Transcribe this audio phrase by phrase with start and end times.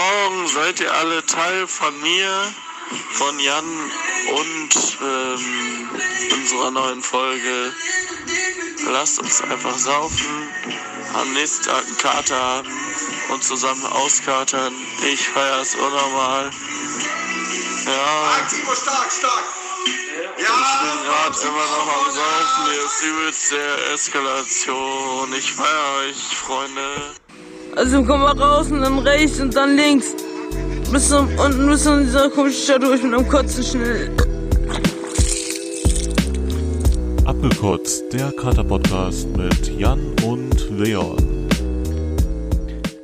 [0.00, 2.54] morgen seid ihr alle Teil von mir,
[3.12, 3.64] von Jan
[4.34, 5.90] und ähm,
[6.32, 7.74] unserer neuen Folge.
[8.90, 10.48] Lasst uns einfach saufen,
[11.14, 12.68] am nächsten Tag einen Kater haben
[13.28, 14.74] und zusammen auskatern.
[15.12, 16.50] Ich feier's unnormal.
[17.84, 18.46] Ja.
[18.48, 19.44] Timo, stark, stark.
[20.36, 25.32] Ich bin gerade immer noch am Saufen, hier ist übelst der Eskalation.
[25.34, 27.19] Ich feier euch, Freunde.
[27.76, 30.06] Also komm mal raus und dann rechts und dann links.
[30.92, 34.10] Bis zum, unten bis zu dieser komischen Stadt durch mit einem Kotzen schnell.
[37.24, 41.48] Abgekotzt, der Kater-Podcast mit Jan und Leon.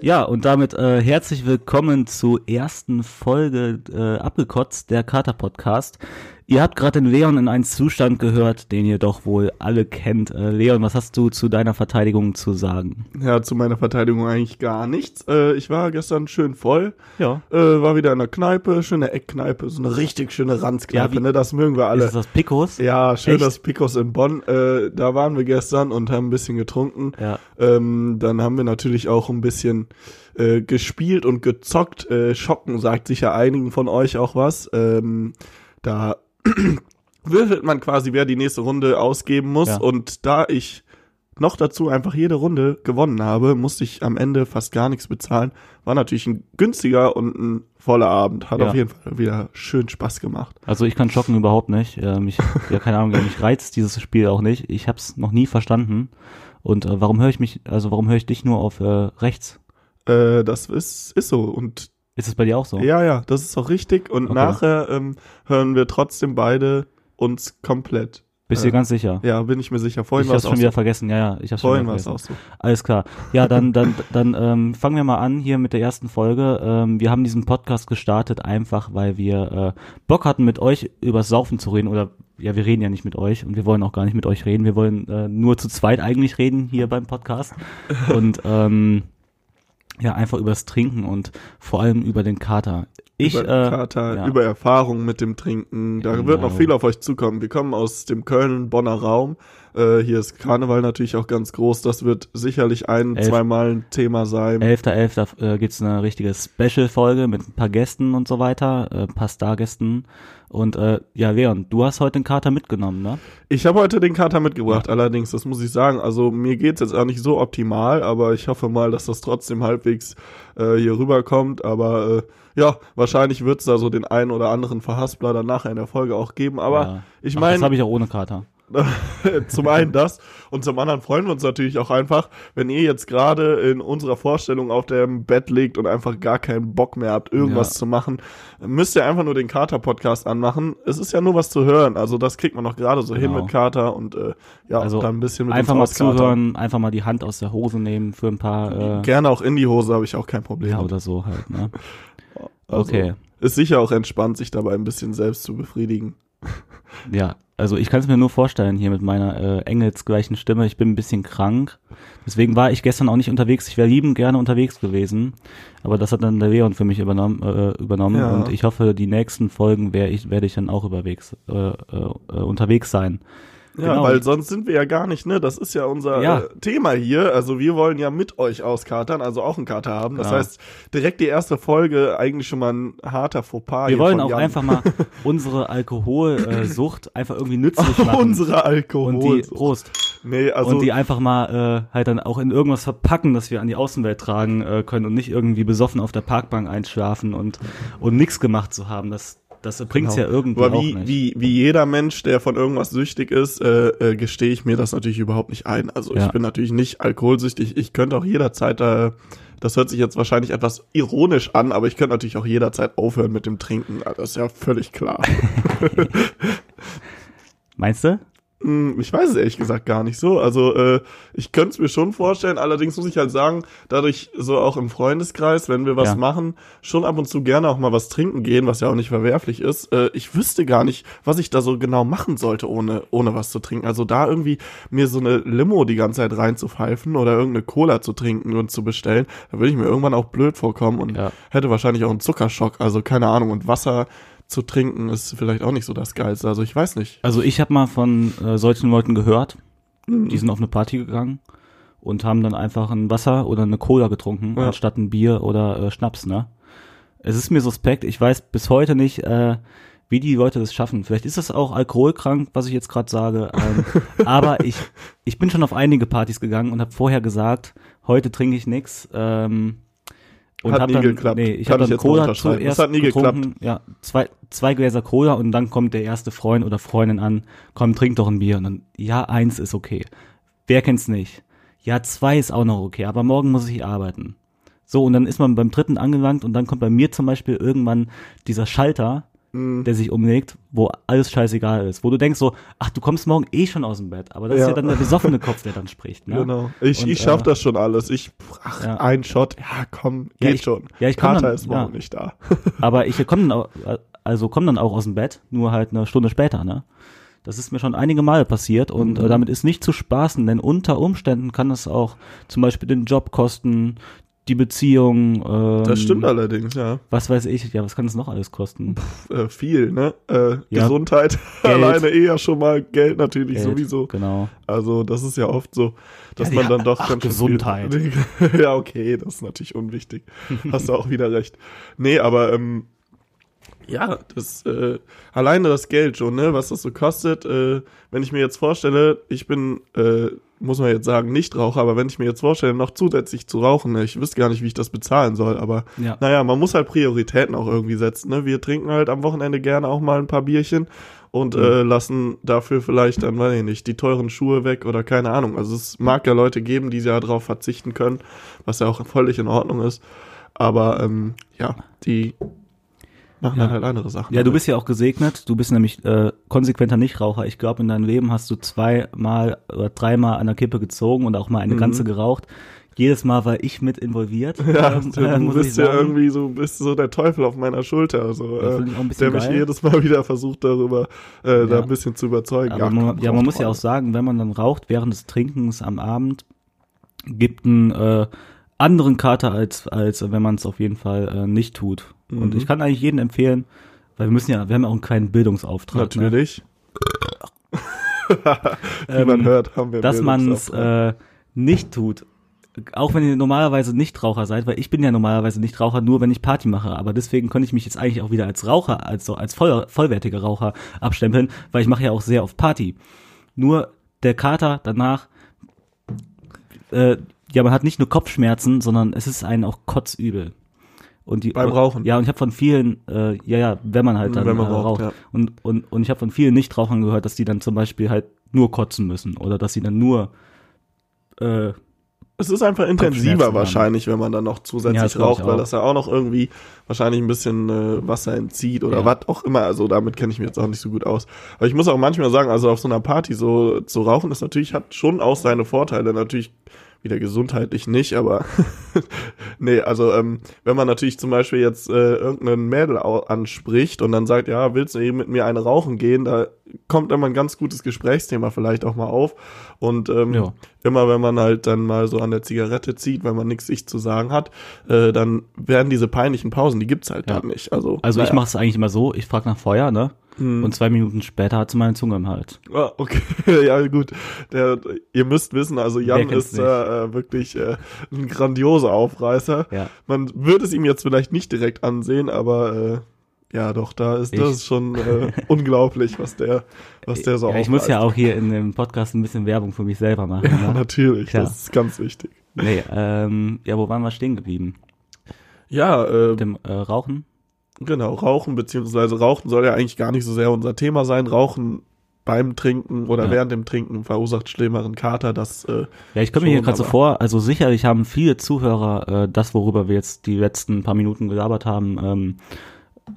[0.01, 5.99] Ja, und damit äh, herzlich willkommen zur ersten Folge äh, Abgekotzt, der Kater-Podcast.
[6.49, 10.31] Ihr habt gerade den Leon in einen Zustand gehört, den ihr doch wohl alle kennt.
[10.31, 13.07] Äh, Leon, was hast du zu deiner Verteidigung zu sagen?
[13.21, 15.25] Ja, zu meiner Verteidigung eigentlich gar nichts.
[15.29, 16.95] Äh, ich war gestern schön voll.
[17.19, 17.43] Ja.
[17.51, 21.23] Äh, war wieder in der Kneipe, schöne Eckkneipe, so eine richtig schöne Ranzkneipe, Ja, wie-
[21.25, 21.33] ne?
[21.33, 22.05] Das mögen wir alle.
[22.05, 22.79] Ist das Picos?
[22.79, 23.45] ja, schön Echt?
[23.45, 24.45] das Picos in Bonn.
[24.45, 27.11] Äh, da waren wir gestern und haben ein bisschen getrunken.
[27.21, 27.41] Ja.
[27.59, 29.89] Ähm, dann haben wir natürlich auch ein bisschen
[30.37, 32.09] äh, gespielt und gezockt.
[32.09, 34.71] Äh, Schocken sagt sicher einigen von euch auch was.
[34.73, 35.33] Ähm,
[35.83, 36.17] da
[37.25, 39.69] würfelt man quasi, wer die nächste Runde ausgeben muss.
[39.69, 39.79] Ja.
[39.79, 40.85] Und da ich
[41.39, 45.53] noch dazu einfach jede Runde gewonnen habe, musste ich am Ende fast gar nichts bezahlen.
[45.85, 48.51] War natürlich ein günstiger und ein voller Abend.
[48.51, 48.69] Hat Ja.
[48.69, 50.57] auf jeden Fall wieder schön Spaß gemacht.
[50.65, 51.99] Also ich kann schocken überhaupt nicht.
[51.99, 52.39] Äh, mich,
[52.71, 54.71] ja, keine Ahnung, mich reizt dieses Spiel auch nicht.
[54.71, 56.09] Ich hab's noch nie verstanden.
[56.63, 59.61] Und äh, warum höre ich mich, also warum höre ich dich nur auf äh, rechts?
[60.07, 61.43] Äh, das ist, ist so.
[61.43, 62.79] Und Ist es bei dir auch so?
[62.81, 64.11] ja, ja, das ist auch richtig.
[64.11, 64.35] Und Okay.
[64.35, 66.87] nachher ähm, hören wir trotzdem beide
[67.17, 68.25] uns komplett.
[68.49, 69.21] Bist du Äh, dir ganz sicher?
[69.25, 70.05] Ja, bin ich mir sicher.
[70.05, 70.75] Vorhin ich war es schon auch wieder so.
[70.75, 71.11] vergessen.
[71.11, 72.33] Ja, ja, ich hab's schon Vorhin war es auch so.
[72.61, 73.05] Alles klar.
[73.33, 76.61] Ja, dann, dann, dann ähm, fangen wir mal an hier mit der ersten Folge.
[76.63, 81.27] Ähm, wir haben diesen Podcast gestartet, einfach weil wir äh, Bock hatten, mit euch übers
[81.29, 81.89] Saufen zu reden.
[81.89, 84.27] Oder ja, wir reden ja nicht mit euch und wir wollen auch gar nicht mit
[84.27, 84.65] euch reden.
[84.65, 87.53] Wir wollen äh, nur zu zweit eigentlich reden hier beim Podcast.
[88.15, 89.03] Und ähm,
[90.01, 92.87] ja, einfach übers Trinken und vor allem über den Kater.
[93.19, 94.27] Ich, über äh, Kater, ja.
[94.27, 96.03] über Erfahrung mit dem Trinken.
[96.03, 96.51] Da wird noch Genau.
[96.51, 97.41] viel auf euch zukommen.
[97.41, 99.37] Wir kommen aus dem Köln-Bonner Raum.
[99.75, 101.81] Äh, hier ist Karneval natürlich auch ganz groß.
[101.81, 104.61] Das wird sicherlich ein, Elf- zweimal ein Thema sein.
[104.63, 105.41] 11.11.
[105.55, 109.29] Äh, gibt's eine richtige Special-Folge mit ein paar Gästen und so weiter, äh, ein paar
[109.29, 110.05] Stargästen.
[110.49, 113.19] Und äh, ja, Leon, du hast heute den Kater mitgenommen, ne?
[113.49, 116.01] Ich habe heute den Kater mitgebracht, allerdings, das muss ich sagen.
[116.01, 119.65] Also mir geht's jetzt auch nicht so optimal, aber ich hoffe mal, dass das trotzdem
[119.65, 120.15] halbwegs
[120.57, 121.65] äh, hier rüberkommt.
[121.65, 125.77] Aber äh, ja, wahrscheinlich wird's da so den einen oder anderen Verhaspler dann nachher in
[125.77, 126.61] der Folge auch geben.
[126.61, 127.03] Aber ja.
[127.23, 128.45] ich meine, das habe ich auch ohne Kater.
[129.49, 130.19] zum einen das
[130.51, 134.17] und zum anderen freuen wir uns natürlich auch einfach, wenn ihr jetzt gerade in unserer
[134.17, 137.79] Vorstellung auf dem Bett liegt und einfach gar keinen Bock mehr habt, irgendwas Ja.
[137.81, 138.19] zu machen,
[138.61, 140.75] müsst ihr einfach nur den Kater-Podcast anmachen.
[140.85, 143.31] Es ist ja nur was zu hören, also das kriegt man noch gerade so hin
[143.33, 143.43] Genau.
[143.43, 144.35] mit Kater und äh,
[144.69, 147.53] ja, Also dann ein bisschen mit Einfach mal zuhören, einfach mal die Hand aus der
[147.53, 150.43] Hose nehmen für ein paar, äh, Gerne auch in die Hose, habe ich auch kein
[150.43, 150.71] Problem.
[150.71, 151.71] ja, oder so halt, ne?
[152.69, 153.15] Also, Okay.
[153.39, 156.15] Ist sicher auch entspannt, sich dabei ein bisschen selbst zu befriedigen.
[157.13, 160.67] Ja, also ich kann es mir nur vorstellen hier mit meiner äh, engelsgleichen Stimme.
[160.67, 161.79] Ich bin ein bisschen krank.
[162.27, 163.69] Deswegen war ich gestern auch nicht unterwegs.
[163.69, 165.33] Ich wäre liebend gerne unterwegs gewesen.
[165.83, 167.43] Aber das hat dann der Leon für mich übernommen.
[167.43, 168.17] Äh, übernommen.
[168.17, 168.35] Ja.
[168.35, 171.75] Und ich hoffe, die nächsten Folgen werde ich, werde ich dann auch überwegs, äh, äh,
[172.29, 173.21] äh, unterwegs sein.
[173.79, 174.03] Ja, Genau.
[174.05, 175.41] weil sonst sind wir ja gar nicht, ne?
[175.41, 176.39] Das ist ja unser Ja.
[176.39, 177.35] Äh, Thema hier.
[177.35, 180.17] Also wir wollen ja mit euch auskatern, also auch einen Kater haben.
[180.17, 180.39] Das Ja.
[180.39, 180.59] heißt,
[180.95, 183.89] direkt die erste Folge eigentlich schon mal ein harter Fauxpas.
[183.89, 184.41] Wir wollen auch Jan.
[184.41, 184.83] einfach mal
[185.25, 188.21] unsere Alkoholsucht einfach irgendwie nützlich machen.
[188.21, 189.15] unsere Alkohol.
[189.15, 189.91] und die, Prost.
[190.25, 193.61] nee, also und die einfach mal äh, halt dann auch in irgendwas verpacken, dass wir
[193.61, 197.59] an die Außenwelt tragen äh, können und nicht irgendwie besoffen auf der Parkbank einschlafen und
[198.01, 199.11] und nichts gemacht zu haben.
[199.11, 200.27] Das das bringt's Genau.
[200.29, 201.07] ja irgendwie aber auch wie, nicht.
[201.09, 204.93] wie, wie jeder Mensch, der von irgendwas süchtig ist, äh, äh, gestehe ich mir das
[204.93, 205.91] natürlich überhaupt nicht ein.
[205.91, 206.27] Also Ja.
[206.27, 207.77] ich bin natürlich nicht alkoholsüchtig.
[207.77, 209.11] Ich könnte auch jederzeit, äh,
[209.61, 213.33] das hört sich jetzt wahrscheinlich etwas ironisch an, aber ich könnte natürlich auch jederzeit aufhören
[213.33, 214.01] mit dem Trinken.
[214.17, 215.23] Das ist ja völlig klar.
[217.77, 218.19] Meinst du?
[218.63, 220.41] Hm, Ich weiß es ehrlich gesagt gar nicht so.
[220.41, 221.01] Also äh,
[221.35, 224.89] ich könnte es mir schon vorstellen, allerdings muss ich halt sagen, dadurch so auch im
[224.89, 226.15] Freundeskreis, wenn wir was Ja.
[226.17, 229.11] machen, schon ab und zu gerne auch mal was trinken gehen, was ja auch nicht
[229.11, 229.93] verwerflich ist.
[229.93, 233.51] Äh, ich wüsste gar nicht, was ich da so genau machen sollte, ohne, ohne was
[233.51, 233.87] zu trinken.
[233.87, 234.57] Also da irgendwie
[234.89, 238.83] mir so eine Limo die ganze Zeit reinzupfeifen oder irgendeine Cola zu trinken und zu
[238.83, 241.31] bestellen, da würde ich mir irgendwann auch blöd vorkommen und Ja.
[241.51, 242.77] hätte wahrscheinlich auch einen Zuckerschock.
[242.81, 243.51] Also keine Ahnung.
[243.51, 244.07] Und Wasser
[244.49, 246.49] zu trinken ist vielleicht auch nicht so das Geilste.
[246.49, 247.19] Also ich weiß nicht.
[247.23, 249.57] Also ich habe mal von äh, solchen Leuten gehört,
[250.09, 250.29] Mhm.
[250.29, 251.41] die sind auf eine Party gegangen
[252.01, 254.69] und haben dann einfach ein Wasser oder eine Cola getrunken, Ja.
[254.69, 256.47] anstatt ein Bier oder äh, Schnaps, ne?
[257.19, 258.05] Es ist mir suspekt.
[258.05, 259.57] Ich weiß bis heute nicht, äh,
[260.09, 261.03] wie die Leute das schaffen.
[261.03, 263.51] Vielleicht ist das auch alkoholkrank, was ich jetzt gerade sage.
[263.53, 263.85] Ähm,
[264.27, 264.77] aber ich,
[265.25, 267.75] ich bin schon auf einige Partys gegangen und habe vorher gesagt,
[268.07, 269.09] heute trinke ich nix.
[269.13, 269.79] Ähm,
[270.63, 271.37] und Hat nie dann, geklappt.
[271.37, 273.55] Nee, ich habe ich dann mal Cola zuerst Das hat nie getrunken.
[273.61, 277.43] Ja, zwei, zwei Gläser Cola und dann kommt der erste Freund oder Freundin an,
[277.75, 278.57] komm, trink doch ein Bier.
[278.57, 280.05] Und dann, ja, eins ist okay.
[280.67, 281.43] Wer kennt's nicht?
[281.83, 284.37] Ja, zwei ist auch noch okay, aber morgen muss ich arbeiten.
[284.85, 287.57] So, und dann ist man beim dritten angelangt und dann kommt bei mir zum Beispiel
[287.57, 288.11] irgendwann
[288.47, 289.85] dieser Schalter, Mhm.
[289.85, 292.05] der sich umlegt, wo alles scheißegal ist.
[292.05, 294.35] Wo du denkst so, ach, du kommst morgen eh schon aus dem Bett.
[294.37, 294.69] Aber das ist Ja.
[294.69, 296.29] ja dann der besoffene Kopf, der dann spricht.
[296.29, 296.37] Ne?
[296.37, 296.71] Genau.
[296.81, 298.11] Ich, Und, ich schaff äh, das schon alles.
[298.11, 298.31] Ich,
[298.63, 298.97] ach, Ja.
[298.99, 300.85] ein Shot, ja, komm, Ja, geht ich- schon.
[301.01, 301.97] ja, ich Kater dann- ist morgen ja.
[301.97, 302.35] nicht da.
[302.81, 303.69] Aber ich komme dann auch,
[304.25, 306.85] also komm dann auch aus dem Bett, nur halt eine Stunde später, ne?
[307.45, 309.25] Das ist mir schon einige Male passiert und Mhm.
[309.25, 312.17] äh, damit ist nicht zu spaßen, denn unter Umständen kann es auch
[312.49, 313.95] zum Beispiel den Job kosten,
[314.49, 317.01] die Beziehung, ähm, Das stimmt allerdings, ja.
[317.11, 318.95] was weiß ich, ja, was kann es noch alles kosten?
[319.29, 320.15] Äh, viel, ne?
[320.29, 320.83] Äh, Ja.
[320.83, 324.07] Gesundheit alleine eher schon mal Geld natürlich Geld, sowieso.
[324.07, 324.49] Genau.
[324.67, 325.95] Also das ist ja oft so,
[326.37, 327.93] dass Ja, man dann doch ach, ganz Gesundheit.
[327.93, 328.13] Viel,
[328.61, 330.23] ja, okay, das ist natürlich unwichtig.
[330.73, 331.59] Hast du auch wieder recht.
[331.97, 332.85] Nee, aber ähm,
[333.89, 334.99] ja, das äh,
[335.33, 337.45] alleine das Geld schon, ne, was das so kostet.
[337.45, 341.97] Äh, wenn ich mir jetzt vorstelle, ich bin, äh, muss man jetzt sagen, Nichtraucher, aber
[341.97, 344.69] wenn ich mir jetzt vorstelle, noch zusätzlich zu rauchen, ne, ich wüsste gar nicht, wie
[344.69, 346.17] ich das bezahlen soll, aber Ja.
[346.21, 348.31] naja, man muss halt Prioritäten auch irgendwie setzen.
[348.31, 348.45] Ne?
[348.47, 350.87] Wir trinken halt am Wochenende gerne auch mal ein paar Bierchen
[351.31, 355.31] und äh, lassen dafür vielleicht dann, weiß ich nicht, die teuren Schuhe weg oder keine
[355.31, 355.59] Ahnung.
[355.59, 358.21] Also es mag ja Leute geben, die ja darauf verzichten können,
[358.65, 360.03] was ja auch völlig in Ordnung ist.
[360.55, 362.35] Aber ähm, ja, die
[363.41, 363.65] machen Ja.
[363.65, 364.35] dann halt andere Sachen.
[364.35, 365.49] Ja, du bist ja auch gesegnet.
[365.49, 367.47] Du bist nämlich äh, konsequenter Nichtraucher.
[367.47, 371.37] Ich glaube, in deinem Leben hast du zweimal oder dreimal an der Kippe gezogen und
[371.37, 371.79] auch mal eine Mhm.
[371.79, 372.47] ganze geraucht.
[372.99, 374.57] Jedes Mal war ich mit involviert.
[374.67, 378.33] Ja, ähm, du, äh, bist ja irgendwie so, bist so der Teufel auf meiner Schulter,
[378.33, 378.85] Ja, äh,
[379.19, 379.55] der mich geil.
[379.59, 381.03] jedes Mal wieder versucht darüber,
[381.43, 381.83] äh, da Ja.
[381.83, 382.73] ein bisschen zu überzeugen.
[382.73, 385.13] Aber Ach, man, komm, ja, man muss ja auch sagen, wenn man dann raucht während
[385.13, 386.47] des Trinkens am Abend,
[387.27, 388.27] gibt einen äh,
[388.79, 392.07] anderen Kater als als wenn man es auf jeden Fall äh, nicht tut.
[392.31, 392.59] Und Mhm.
[392.59, 393.65] ich kann eigentlich jedem empfehlen,
[394.17, 396.23] weil wir müssen ja, wir haben ja auch einen kleinen Bildungsauftrag, Ne?
[396.23, 396.63] Natürlich.
[398.29, 401.13] Wie Ähm, man hört, haben wir dass man es äh,
[401.55, 402.27] nicht tut.
[402.93, 406.43] Auch wenn ihr normalerweise Nichtraucher seid, weil ich bin ja normalerweise Nichtraucher, nur wenn ich
[406.43, 406.91] Party mache.
[406.91, 409.87] Aber deswegen könnte ich mich jetzt eigentlich auch wieder als Raucher, als so als voll,
[409.89, 412.97] vollwertiger Raucher abstempeln, weil ich mache ja auch sehr oft Party.
[413.55, 415.29] Nur der Kater danach,
[416.91, 417.17] äh,
[417.53, 420.53] ja, man hat nicht nur Kopfschmerzen, sondern es ist einen auch kotzübel.
[421.27, 422.05] Und die, Beim Rauchen?
[422.07, 424.69] Ja, und ich habe von vielen, äh, ja, ja, wenn man halt dann wenn man
[424.69, 425.01] äh, raucht, raucht.
[425.03, 425.13] ja.
[425.33, 428.25] Und, und, und ich habe von vielen Nichtrauchern gehört, dass die dann zum Beispiel halt
[428.53, 430.31] nur kotzen müssen oder dass sie dann nur
[431.41, 431.73] äh,
[432.39, 435.57] Es ist einfach intensiver wahrscheinlich, wenn man dann noch Ja, zusätzlich ich raucht, weil auch.
[435.59, 436.49] das ja auch noch irgendwie
[436.87, 439.05] wahrscheinlich ein bisschen äh, Wasser entzieht oder Ja.
[439.05, 439.63] was auch immer.
[439.63, 441.27] Also damit kenne ich mich jetzt auch nicht so gut aus.
[441.57, 444.43] Aber ich muss auch manchmal sagen, also auf so einer Party so zu rauchen ist
[444.43, 446.13] natürlich, hat schon auch seine Vorteile.
[446.13, 446.53] Natürlich
[447.07, 448.45] wieder gesundheitlich nicht, aber
[449.59, 454.27] nee, also ähm, wenn man natürlich zum Beispiel jetzt äh, irgendeinen Mädel anspricht und dann
[454.27, 456.49] sagt, ja, willst du eben mit mir eine rauchen gehen, da
[456.89, 459.35] kommt immer ein ganz gutes Gesprächsthema vielleicht auch mal auf.
[459.79, 460.53] Und ähm, Ja.
[460.83, 463.87] immer wenn man halt dann mal so an der Zigarette zieht, weil man nichts sich
[463.87, 464.51] zu sagen hat,
[464.89, 467.39] äh, dann werden diese peinlichen Pausen, die gibt's halt Ja.
[467.41, 467.73] dann nicht.
[467.73, 468.35] Also, Also ich naja.
[468.35, 470.11] mache es eigentlich immer so, ich frage nach Feuer, ne?
[470.39, 470.65] Hm.
[470.65, 472.61] Und zwei Minuten später hat sie meine Zunge im Hals.
[472.73, 473.21] Ah, okay,
[473.67, 474.11] ja gut.
[474.53, 474.79] Der,
[475.13, 477.77] ihr müsst wissen, also Jan ist äh, wirklich äh,
[478.13, 479.67] ein grandioser Aufreißer.
[479.71, 479.89] Ja.
[480.07, 483.03] Man würde es ihm jetzt vielleicht nicht direkt ansehen, aber
[483.53, 486.65] äh, ja, doch, da ist Ich- das ist schon äh, unglaublich, was der,
[487.07, 488.13] was der so ja, ich muss ja aufreißt.
[488.13, 490.51] auch hier in dem Podcast ein bisschen Werbung für mich selber machen.
[490.51, 490.75] Ja, ne?
[490.75, 491.45] natürlich, Klar.
[491.45, 492.31] das ist ganz wichtig.
[492.55, 494.75] Nee, ähm, ja, wo waren wir stehen geblieben?
[495.69, 497.25] Ja, äh, Mit dem äh, Rauchen?
[497.81, 501.27] Genau, Rauchen, beziehungsweise Rauchen soll ja eigentlich gar nicht so sehr unser Thema sein.
[501.27, 501.83] Rauchen
[502.25, 503.31] beim Trinken oder Ja.
[503.31, 505.33] während dem Trinken verursacht schlimmeren Kater.
[505.33, 509.25] Das, äh, Ja, ich komme mir hier gerade so vor, also sicherlich haben viele Zuhörer
[509.25, 512.37] äh, das, worüber wir jetzt die letzten paar Minuten gelabert haben, ähm,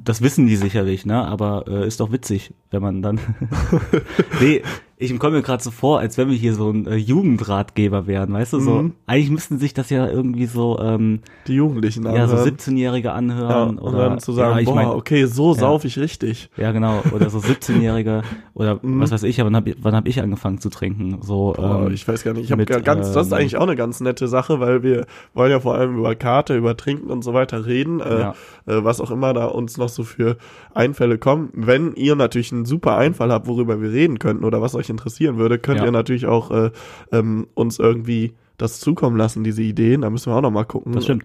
[0.03, 1.25] das wissen die sicherlich, ne?
[1.25, 3.19] Aber äh, ist doch witzig, wenn man dann.
[4.39, 4.61] nee,
[5.01, 8.33] ich komme mir gerade so vor, als wenn wir hier so ein äh, Jugendratgeber wären,
[8.33, 8.59] weißt du?
[8.59, 8.93] So, Mhm.
[9.07, 12.55] eigentlich müssten sich das ja irgendwie so, ähm, die Jugendlichen ja, so anhören.
[12.57, 15.59] 17-Jährige ja, anhören und oder dann zu sagen, ja, ich boah, mein, okay, so ja.
[15.59, 16.49] sauf ich richtig.
[16.57, 17.01] Ja, genau.
[17.13, 18.99] Oder so 17-Jährige oder Mhm.
[18.99, 21.19] was weiß ich, ja, wann habe wann hab ich angefangen zu trinken?
[21.21, 22.43] So, Boah, ähm, ich weiß gar nicht.
[22.43, 25.51] Ich habe ganz, das ist ähm, eigentlich auch eine ganz nette Sache, weil wir wollen
[25.51, 28.31] ja vor allem über Karte, über Trinken und so weiter reden, äh, Ja.
[28.67, 30.35] äh, was auch immer da uns noch so für
[30.73, 31.49] Einfälle kommen.
[31.53, 35.37] Wenn ihr natürlich einen super Einfall habt, worüber wir reden könnten oder was euch interessieren
[35.37, 35.85] würde, könnt Ja.
[35.85, 36.71] ihr natürlich auch äh,
[37.11, 40.01] ähm, uns irgendwie das zukommen lassen, diese Ideen.
[40.01, 40.91] Da müssen wir auch noch mal gucken.
[40.93, 41.23] das stimmt.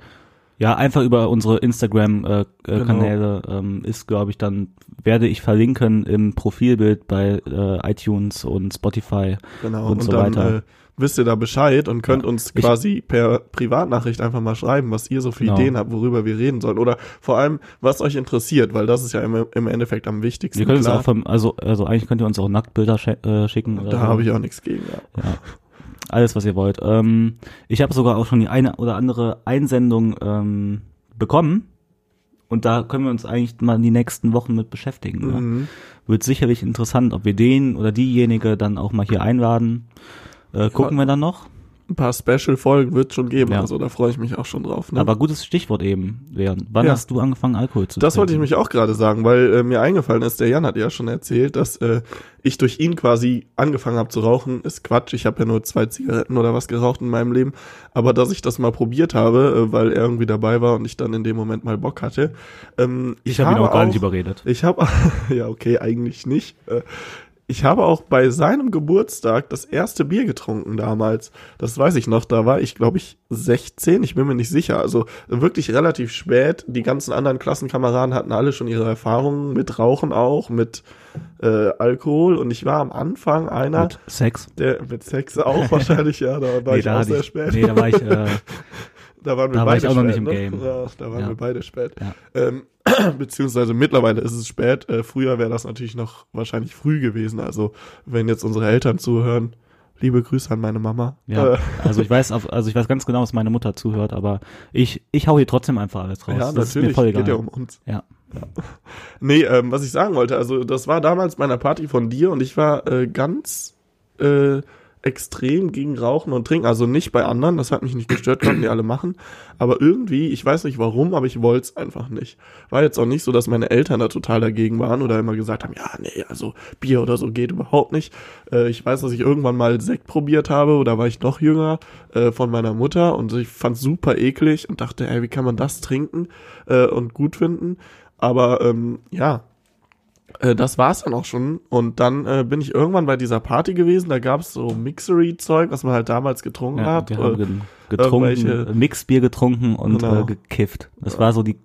[0.56, 2.84] Ja, einfach über unsere Instagram-Kanäle äh, Genau.
[2.86, 4.68] Kanäle, ähm, ist, glaube ich, dann
[5.02, 9.36] werde ich verlinken im Profilbild bei äh, iTunes und Spotify.
[9.62, 9.86] Genau.
[9.86, 10.56] Und Und, so dann weiter.
[10.58, 10.62] äh,
[10.96, 12.28] wisst ihr da Bescheid und könnt Ja.
[12.28, 15.56] uns quasi per Privatnachricht einfach mal schreiben, was ihr so für Genau.
[15.56, 16.78] Ideen habt, worüber wir reden sollen.
[16.78, 20.64] Oder vor allem, was euch interessiert, weil das ist ja im, im Endeffekt am wichtigsten.
[20.64, 21.00] Können uns klar.
[21.00, 23.76] auch vom, also, also eigentlich könnt ihr uns auch Nacktbilder schi äh, schicken.
[23.84, 23.98] Da so.
[23.98, 25.22] habe ich auch nichts gegen, ja.
[25.22, 25.38] Ja.
[26.10, 26.78] Alles, was ihr wollt.
[26.82, 30.82] Ähm, ich habe sogar auch schon die eine oder andere Einsendung ähm,
[31.18, 31.68] bekommen.
[32.48, 35.26] Und da können wir uns eigentlich mal die nächsten Wochen mit beschäftigen.
[35.26, 35.40] Ne?
[35.40, 35.68] Mhm.
[36.06, 39.86] Wird sicherlich interessant, ob wir den oder diejenige dann auch mal hier einladen.
[40.54, 41.46] Äh, gucken wir dann noch.
[41.86, 43.60] Ein paar Special-Folgen wird schon geben, Ja.
[43.60, 44.90] also da freue ich mich auch schon drauf.
[44.90, 44.98] Ne?
[45.00, 46.66] Aber gutes Stichwort eben, Leon.
[46.72, 46.92] Wann Ja.
[46.92, 49.82] hast du angefangen, Alkohol zu Das wollte ich mich auch gerade sagen, weil äh, mir
[49.82, 52.00] eingefallen ist, der Jan hat ja schon erzählt, dass äh,
[52.42, 54.62] ich durch ihn quasi angefangen habe zu rauchen.
[54.62, 57.52] Ist Quatsch, ich habe ja nur zwei Zigaretten oder was geraucht in meinem Leben.
[57.92, 60.96] Aber dass ich das mal probiert habe, äh, weil er irgendwie dabei war und ich
[60.96, 62.32] dann in dem Moment mal Bock hatte.
[62.78, 64.42] Ähm, Ich habe ihn auch gar nicht überredet.
[64.46, 64.86] Ich habe,
[65.28, 66.56] ja okay, eigentlich nicht.
[66.66, 66.80] Äh,
[67.46, 71.30] Ich habe auch bei seinem Geburtstag das erste Bier getrunken damals.
[71.58, 72.24] Das weiß ich noch.
[72.24, 74.02] Da war ich, glaube ich, 16.
[74.02, 74.78] Ich bin mir nicht sicher.
[74.80, 76.64] Also wirklich relativ spät.
[76.66, 80.82] Die ganzen anderen Klassenkameraden hatten alle schon ihre Erfahrungen mit Rauchen auch, mit
[81.42, 81.46] äh,
[81.78, 82.36] Alkohol.
[82.36, 84.46] Und ich war am Anfang einer, Mit Sex.
[84.56, 87.52] der mit Sex auch wahrscheinlich, ja, da war ich auch hatte sehr ich, spät.
[87.52, 88.26] Nee, da war ich, äh,
[89.22, 90.30] Da waren wir Da war beide ich auch noch spät, nicht im ne?
[90.32, 90.62] Game.
[90.64, 91.28] Ja, da waren Ja.
[91.28, 91.92] wir beide spät.
[92.00, 92.14] Ja.
[92.34, 92.62] Ähm,
[93.18, 94.88] beziehungsweise mittlerweile ist es spät.
[94.88, 97.40] Äh, früher wäre das natürlich noch wahrscheinlich früh gewesen.
[97.40, 97.72] Also
[98.06, 99.54] wenn jetzt unsere Eltern zuhören,
[100.00, 101.16] liebe Grüße an meine Mama.
[101.26, 101.54] ja.
[101.54, 104.40] Äh, Also ich weiß, auf- also ich weiß ganz genau, dass meine Mutter zuhört, aber
[104.72, 106.36] ich, ich hau hier trotzdem einfach alles raus.
[106.38, 106.94] ja, das ist mir natürlich.
[106.94, 107.22] voll egal.
[107.22, 107.80] Geht ja um uns.
[107.86, 108.02] Ja.
[109.20, 112.30] Nee, ähm, was ich sagen wollte, also das war damals bei einer Party von dir
[112.30, 113.74] und ich war äh, ganz
[114.18, 114.60] äh,
[115.04, 116.66] extrem gegen Rauchen und Trinken.
[116.66, 119.16] Also nicht bei anderen, das hat mich nicht gestört, konnten die alle machen.
[119.58, 122.38] Aber irgendwie, ich weiß nicht warum, aber ich wollte es einfach nicht.
[122.70, 125.62] War jetzt auch nicht so, dass meine Eltern da total dagegen waren oder immer gesagt
[125.64, 128.12] haben, ja, nee, also Bier oder so geht überhaupt nicht.
[128.50, 131.78] Äh, ich weiß, dass ich irgendwann mal Sekt probiert habe oder war ich noch jünger
[132.14, 135.56] äh, von meiner Mutter und ich fand super eklig und dachte, ey, wie kann man
[135.56, 136.28] das trinken
[136.66, 137.76] äh, und gut finden?
[138.18, 139.44] Aber ähm, ja,
[140.40, 141.60] äh, das war's dann auch schon.
[141.68, 144.08] Und dann äh, bin ich irgendwann bei dieser Party gewesen.
[144.08, 147.10] Da gab's so Mixery-Zeug, was man halt damals getrunken Ja, hat.
[147.10, 147.46] wir haben Äh, ge
[147.90, 150.22] getrunken, Mixbier getrunken und Genau.
[150.22, 150.90] äh, gekifft.
[151.00, 151.58] Das war so die,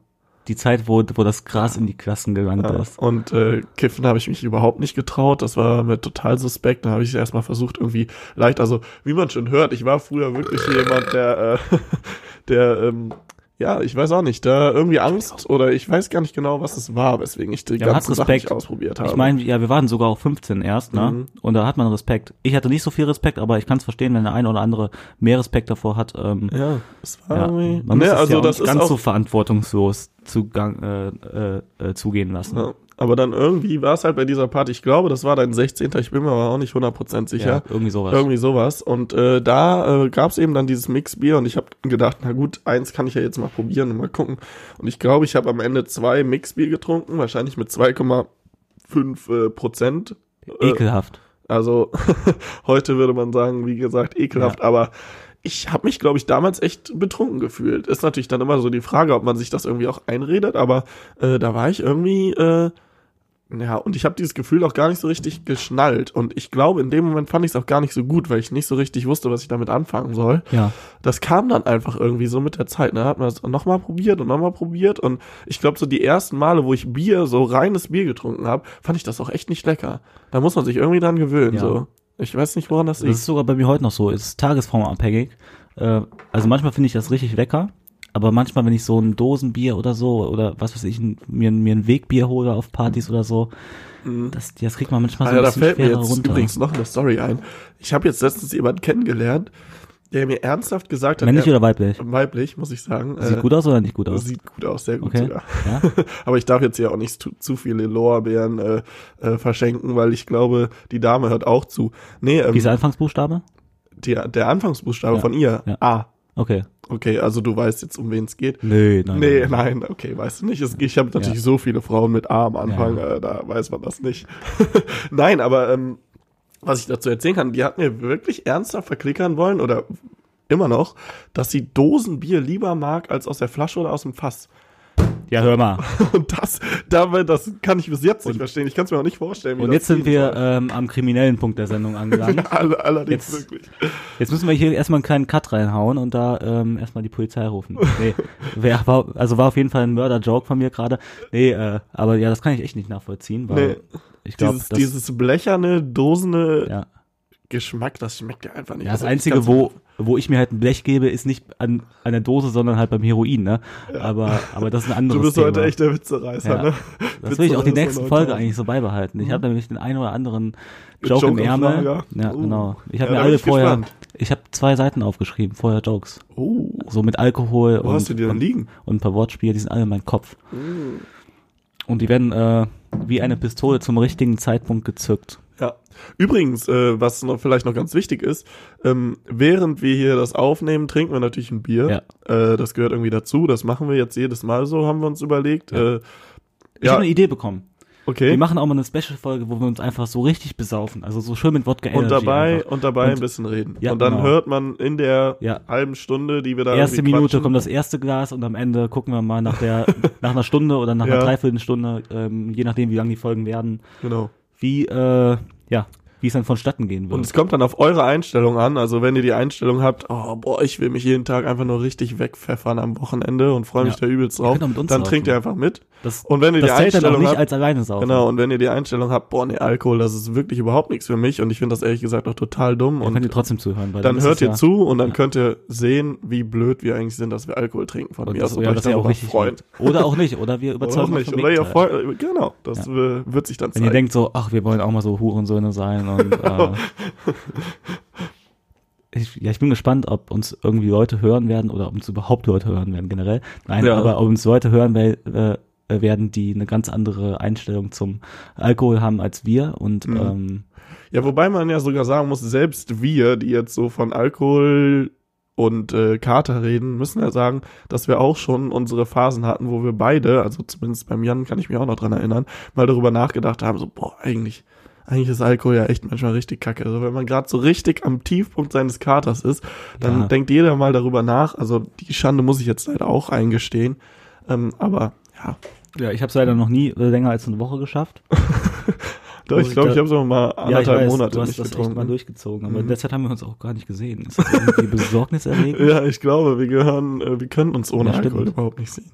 [0.47, 2.97] die Zeit, wo, wo das Gras in die Klassen gelangt ja, ist.
[2.99, 5.41] und äh, kiffen habe ich mich überhaupt nicht getraut.
[5.41, 6.85] Das war mir total suspekt.
[6.85, 10.33] Dann habe ich erstmal versucht, irgendwie leicht, also wie man schon hört, ich war früher
[10.35, 11.77] wirklich jemand, der, äh,
[12.47, 13.13] der, ähm,
[13.59, 16.77] ja, ich weiß auch nicht, da irgendwie Angst oder ich weiß gar nicht genau, was
[16.77, 18.43] es war, weswegen ich die Ja, Sachen Respekt.
[18.43, 19.09] nicht ausprobiert habe.
[19.09, 21.11] Ich meine, ja, wir waren sogar auch 15 erst, ne?
[21.11, 21.25] Mhm.
[21.41, 22.33] Und da hat man Respekt.
[22.41, 24.61] Ich hatte nicht so viel Respekt, aber ich kann es verstehen, wenn der eine oder
[24.61, 26.13] andere mehr Respekt davor hat.
[26.17, 27.47] Ähm, ja, es war ja,
[27.83, 31.61] man muss ne, es also ja auch das nicht ganz so verantwortungslos zugang, äh, äh,
[31.89, 32.57] äh, zugehen lassen.
[32.57, 35.53] Ja, aber dann irgendwie war es halt bei dieser Party, ich glaube, das war dein
[35.53, 35.91] 16.
[35.99, 37.49] Ich bin mir aber auch nicht 100% sicher.
[37.49, 38.13] Ja, irgendwie sowas.
[38.13, 38.81] Irgendwie sowas.
[38.81, 42.33] Und äh, da äh, gab es eben dann dieses Mixbier und ich habe gedacht, na
[42.33, 44.35] gut, eins kann ich ja jetzt mal probieren und mal gucken.
[44.77, 50.17] Und ich glaube, ich habe am Ende zwei Mixbier getrunken, wahrscheinlich mit 2,5 äh, Prozent.
[50.59, 51.21] Äh, Ekelhaft.
[51.47, 51.93] also
[52.67, 54.91] heute würde man sagen, wie gesagt, ekelhaft, aber
[55.41, 57.87] ich habe mich, glaube ich, damals echt betrunken gefühlt.
[57.87, 60.83] Ist natürlich dann immer so die Frage, ob man sich das irgendwie auch einredet, aber
[61.21, 62.71] äh, da war ich irgendwie, äh,
[63.51, 66.11] ja, und ich habe dieses Gefühl auch gar nicht so richtig geschnallt.
[66.11, 68.37] Und ich glaube, in dem Moment fand ich es auch gar nicht so gut, weil
[68.39, 70.43] ich nicht so richtig wusste, was ich damit anfangen soll.
[70.51, 70.71] Ja.
[71.01, 72.93] Das kam dann einfach irgendwie so mit der Zeit.
[72.93, 73.05] Ne?
[73.05, 74.99] Hat man es nochmal probiert und nochmal probiert.
[74.99, 78.63] Und ich glaube, so die ersten Male, wo ich Bier, so reines Bier getrunken habe,
[78.83, 80.01] fand ich das auch echt nicht lecker.
[80.29, 81.55] Da muss man sich irgendwie dran gewöhnen.
[81.55, 81.59] Ja.
[81.59, 81.87] So.
[82.19, 83.15] Ich weiß nicht, woran das Das liegt.
[83.15, 84.11] ist sogar bei mir heute noch so.
[84.11, 85.31] Es ist tagesformabhängig.
[85.75, 86.01] Äh,
[86.31, 87.69] also manchmal finde ich das richtig lecker.
[88.13, 91.75] Aber manchmal, wenn ich so ein Dosenbier oder so oder was weiß ich, mir, mir
[91.75, 93.49] ein Wegbier hole auf Partys oder so,
[94.31, 96.31] das, das kriegt man manchmal so Alter, ein da bisschen fällt mir jetzt runter.
[96.31, 97.39] übrigens noch eine Story ein.
[97.79, 99.51] Ich habe jetzt letztens jemanden kennengelernt,
[100.11, 101.97] der mir ernsthaft gesagt hat, Männlich er- oder weiblich?
[102.01, 103.17] weiblich, muss ich sagen.
[103.21, 104.23] Sieht äh, gut aus oder nicht gut aus?
[104.25, 105.25] Sieht gut aus, sehr gut Okay.
[105.27, 105.43] sogar.
[105.67, 105.81] Ja?
[106.25, 108.81] Aber ich darf jetzt hier auch nicht zu, zu viele Lorbeeren äh,
[109.21, 111.91] äh, verschenken, weil ich glaube, die Dame hört auch zu.
[112.21, 113.43] Nee, ähm, der Anfangsbuchstabe?
[113.97, 115.21] die, der Anfangsbuchstabe Ja.
[115.21, 115.61] von ihr.
[115.67, 115.77] Ja.
[115.81, 116.05] A.
[116.39, 116.63] Okay.
[116.87, 118.63] Okay, also du weißt jetzt, um wen es geht.
[118.63, 119.19] Nee, nein.
[119.19, 119.83] Nee, nein.
[119.87, 120.61] okay, weißt du nicht.
[120.79, 121.43] Ich habe natürlich Ja.
[121.43, 123.15] so viele Frauen mit A am Anfang, Ja.
[123.15, 124.25] äh, da weiß man das nicht.
[125.11, 125.97] nein, aber ähm,
[126.61, 129.83] was ich dazu erzählen kann, die hat mir wirklich ernsthaft verklickern wollen oder
[130.47, 130.95] immer noch,
[131.33, 134.49] dass sie Dosenbier lieber mag als aus der Flasche oder aus dem Fass.
[135.31, 135.77] Ja, hör mal.
[136.13, 136.59] Und das,
[136.89, 138.65] dabei, das kann ich bis jetzt nicht verstehen.
[138.67, 139.59] Ich kann es mir auch nicht vorstellen.
[139.59, 142.51] Und jetzt sind wir ähm, am kriminellen Punkt der Sendung angelangt.
[142.51, 143.69] Alle, allerdings jetzt- wirklich.
[144.17, 147.47] Jetzt müssen wir hier erstmal einen kleinen Cut reinhauen und da ähm, erstmal die Polizei
[147.47, 147.77] rufen.
[147.99, 148.15] Nee,
[148.55, 150.97] wer, war, also war auf jeden Fall ein Mörder-Joke von mir gerade.
[151.31, 153.75] Nee, äh, aber ja, das kann ich echt nicht nachvollziehen, weil Nee.
[154.23, 156.85] ich glaube, Dieses, dieses blecherne, dosene ja.
[157.49, 158.85] Geschmack, das schmeckt ja einfach nicht.
[158.85, 161.43] ja, das Also ich Einzige, wo, wo ich mir halt ein Blech gebe, ist nicht
[161.59, 163.59] an, an der Dose, sondern halt beim Heroin, ne?
[163.99, 165.47] Aber, aber das ist ein anderes Du bist Thema.
[165.47, 166.61] heute echt der Witzereißer, Ja.
[166.63, 166.73] ne?
[167.23, 168.07] Das will ich auch die 9000.
[168.07, 169.19] Folge eigentlich so beibehalten.
[169.19, 170.55] Ich habe nämlich den einen oder anderen
[171.03, 172.03] Joke, Joke im Ärmel.
[172.13, 172.41] Ja, Uh.
[172.41, 172.75] genau.
[172.91, 173.93] Ich habe Ja, mir alle ich vorher, gespannt.
[174.13, 176.19] ich habe zwei Seiten aufgeschrieben, vorher Jokes.
[176.35, 178.67] Oh, So mit Alkohol wo und, hast du die und, liegen?
[178.85, 180.35] und ein paar Wortspiele, die sind alle in meinem Kopf.
[181.87, 182.67] Und die werden äh,
[183.07, 185.39] wie eine Pistole zum richtigen Zeitpunkt gezückt.
[185.59, 185.75] Ja.
[186.17, 188.47] Übrigens, äh, was noch vielleicht noch ganz wichtig ist,
[188.83, 192.03] ähm, während wir hier das aufnehmen, trinken wir natürlich ein Bier.
[192.25, 193.45] Äh, das gehört irgendwie dazu.
[193.47, 195.71] Das machen wir jetzt jedes Mal so, haben wir uns überlegt.
[195.71, 195.95] Ja.
[195.95, 195.99] Äh,
[196.79, 197.63] Ich ja, habe eine Idee bekommen.
[198.05, 198.29] okay.
[198.29, 201.03] Wir machen auch mal eine Special-Folge, wo wir uns einfach so richtig besaufen.
[201.03, 202.71] Also so schön mit Wodka und Energy dabei einfach.
[202.71, 203.75] und dabei Und- ein bisschen reden.
[203.81, 204.23] Ja, und dann genau.
[204.23, 205.59] hört man in der Ja.
[205.67, 208.87] halben Stunde, die wir da Erste Minute quatschen, kommt das erste Glas und am Ende
[208.87, 209.85] gucken wir mal nach der
[210.21, 211.21] nach einer Stunde oder nach einer Ja.
[211.23, 214.29] Dreiviertelstunde, ähm, je nachdem wie lang die Folgen werden, Genau.
[214.59, 215.37] Wie äh,
[215.69, 215.87] ja,
[216.21, 217.25] wie es dann vonstatten gehen Und wird.
[217.25, 218.77] es kommt dann auf eure Einstellung an.
[218.77, 221.81] Also wenn ihr die Einstellung habt, oh boah, ich will mich jeden Tag einfach nur
[221.81, 224.01] richtig wegpfeffern am Wochenende und freue mich Ja.
[224.01, 225.03] da übelst drauf, dann saufen.
[225.03, 225.81] trinkt ihr einfach mit.
[226.01, 228.07] Das, Und wenn ihr das die dann Einstellung nicht habt, als alleine saufen.
[228.07, 231.07] Genau, und wenn ihr die Einstellung habt, boah, nee, Alkohol, das ist wirklich überhaupt nichts
[231.07, 233.01] für mich und ich finde das ehrlich gesagt auch total dumm.
[233.01, 235.13] Dann könnt ihr Und trotzdem zuhören, weil dann hört ihr ja, zu und dann ja.
[235.13, 238.39] könnt ihr sehen, wie blöd wir eigentlich sind, dass wir Alkohol trinken von Und mir
[238.39, 239.27] das, aus und ja, das ist ja auch richtig.
[239.29, 239.55] freuen.
[239.77, 241.33] Oder auch nicht, oder wir Oder auch überzeugen nicht.
[241.33, 243.93] Oder ihr freut, genau, das wird sich dann Wenn ihr zeigen.
[243.93, 246.69] denkt so, ach, wir wollen auch mal so Hurensöhne sein und äh,
[249.11, 252.45] ich, ja, ich bin gespannt, ob uns irgendwie Leute hören werden oder ob uns überhaupt
[252.47, 253.41] Leute hören werden generell.
[253.67, 253.97] Nein, Ja.
[253.97, 255.57] aber ob uns Leute hören äh,
[255.89, 258.19] werden, die eine ganz andere Einstellung zum
[258.55, 260.17] Alkohol haben als wir und Mhm.
[260.17, 260.63] ähm,
[261.11, 265.11] Ja, wobei man ja sogar sagen muss, selbst wir, die jetzt so von Alkohol
[265.55, 269.83] und äh, Kater reden, müssen ja sagen, dass wir auch schon unsere Phasen hatten, wo
[269.83, 273.11] wir beide, also zumindest beim Jan kann ich mich auch noch dran erinnern, mal darüber
[273.11, 274.63] nachgedacht haben, so, boah, eigentlich,
[275.09, 276.85] eigentlich ist Alkohol ja echt manchmal richtig kacke.
[276.85, 279.63] Also wenn man gerade so richtig am Tiefpunkt seines Katers ist,
[279.99, 280.27] dann Ja.
[280.27, 281.55] denkt jeder mal darüber nach.
[281.55, 283.95] Also die Schande muss ich jetzt leider auch eingestehen.
[284.47, 285.57] Ähm, aber ja,
[285.99, 288.21] ja, ich habe es leider noch nie länger als eine Woche geschafft.
[289.47, 291.85] doch, ich glaube, ich habe so mal anderthalb Monate du hast nicht das echt mal
[291.87, 292.07] getrunken.
[292.07, 292.87] durchgezogen, aber Mhm.
[292.87, 294.21] derzeit haben wir uns auch gar nicht gesehen.
[294.27, 295.79] Ist das irgendwie besorgniserregend?
[295.79, 298.17] Ja, ich glaube, wir gehören, äh, wir können uns ohne Ja.
[298.17, 299.11] Alkohol überhaupt nicht sehen.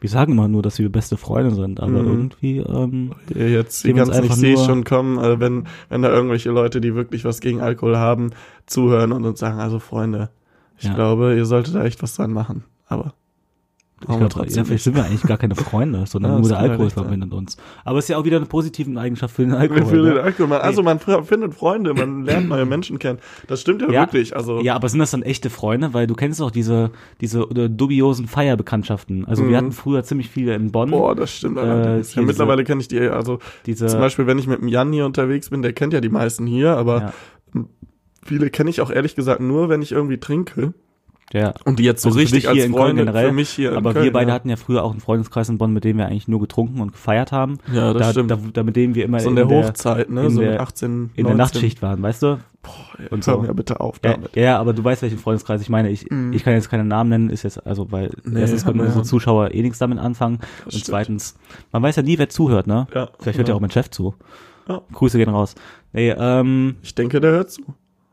[0.00, 2.08] Wir sagen immer nur, dass wir beste Freunde sind, aber Mhm.
[2.08, 6.80] irgendwie, ähm, jetzt die ganzen, ich sehe schon kommen, äh, wenn, wenn da irgendwelche Leute,
[6.80, 8.30] die wirklich was gegen Alkohol haben,
[8.66, 10.30] zuhören und uns sagen, also Freunde,
[10.78, 10.94] ich Ja.
[10.94, 12.64] glaube, ihr solltet da echt was dran machen.
[12.86, 13.14] Aber
[14.00, 14.82] ich brauchen wir glaub, ja, trotzdem vielleicht nicht.
[14.84, 17.04] sind wir eigentlich gar keine Freunde, sondern Ja, nur der ja Alkohol nicht sein.
[17.04, 17.56] verbindet uns.
[17.84, 19.84] Aber es ist ja auch wieder eine positive Eigenschaft für den Alkohol.
[19.86, 20.18] Für den?
[20.18, 20.46] Alkohol.
[20.48, 23.18] Man, also man findet Freunde, man lernt neue Menschen kennen.
[23.48, 24.00] Das stimmt ja, Ja.
[24.02, 24.36] wirklich.
[24.36, 25.94] Also Ja, aber sind das dann echte Freunde?
[25.94, 29.24] Weil du kennst doch diese, diese oder dubiosen Feierbekanntschaften.
[29.26, 29.48] Also Mhm.
[29.50, 30.90] wir hatten früher ziemlich viele in Bonn.
[30.90, 31.56] boah, das stimmt.
[31.56, 32.14] Äh, allerdings.
[32.14, 35.06] ja, mittlerweile kenne ich die, also diese, zum Beispiel, wenn ich mit dem Jan hier
[35.06, 37.12] unterwegs bin, der kennt ja die meisten hier, aber
[37.54, 37.62] ja,
[38.22, 40.74] viele kenne ich auch ehrlich gesagt nur, wenn ich irgendwie trinke.
[41.32, 41.54] Ja.
[41.64, 43.94] Und die jetzt so Also richtig als in Freunde generell, für mich hier Aber in
[43.94, 44.34] Köln, wir beide ja.
[44.34, 46.92] hatten ja früher auch einen Freundeskreis in Bonn, mit dem wir eigentlich nur getrunken und
[46.92, 47.58] gefeiert haben.
[47.72, 48.30] Ja, das da, stimmt.
[48.30, 50.24] Da, da, mit dem wir immer so in in, der Hochzeit, ne?
[50.24, 51.24] in so der- mit 18, in 19.
[51.26, 52.38] der Nachtschicht waren, weißt du?
[53.10, 53.32] Und und so.
[53.32, 53.42] so.
[53.42, 54.36] Hör mir bitte auf Ja, damit.
[54.36, 55.90] ja, aber du weißt, welchen Freundeskreis ich meine.
[55.90, 56.32] Ich, Mhm.
[56.32, 59.04] ich kann jetzt keine Namen nennen, ist jetzt, also, weil Nee, erstens können unsere ja.
[59.04, 60.38] Zuschauer eh nichts damit anfangen.
[60.40, 60.84] Das und stimmt.
[60.86, 61.36] zweitens,
[61.72, 62.86] man weiß ja nie, wer zuhört, ne?
[62.94, 64.14] Ja, Vielleicht hört ja auch mein Chef zu.
[64.68, 64.82] Ja.
[64.92, 65.54] Grüße gehen raus.
[65.92, 67.62] Nee, ähm, Ich denke, der hört zu.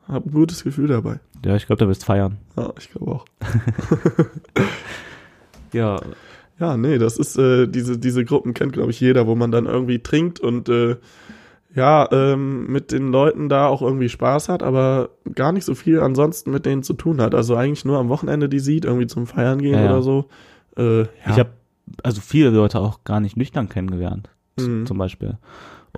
[0.07, 1.19] Hab ein gutes Gefühl dabei.
[1.45, 2.37] ja, ich glaube, da wirst feiern.
[2.57, 3.25] Ja, ich glaube auch.
[5.73, 5.99] Ja,
[6.59, 9.65] Ja, nee, das ist, äh, diese, diese Gruppen kennt, glaube ich, jeder, wo man dann
[9.65, 10.95] irgendwie trinkt und äh,
[11.75, 15.99] ja, ähm, mit den Leuten da auch irgendwie Spaß hat, aber gar nicht so viel
[15.99, 17.35] ansonsten mit denen zu tun hat.
[17.35, 19.91] Also eigentlich nur am Wochenende die sieht, irgendwie zum Feiern gehen Ja, ja.
[19.91, 20.25] oder so.
[20.77, 21.07] Äh, ja.
[21.31, 21.49] ich habe
[22.03, 24.85] also viele Leute auch gar nicht nüchtern kennengelernt, Mhm.
[24.85, 25.37] zum Beispiel.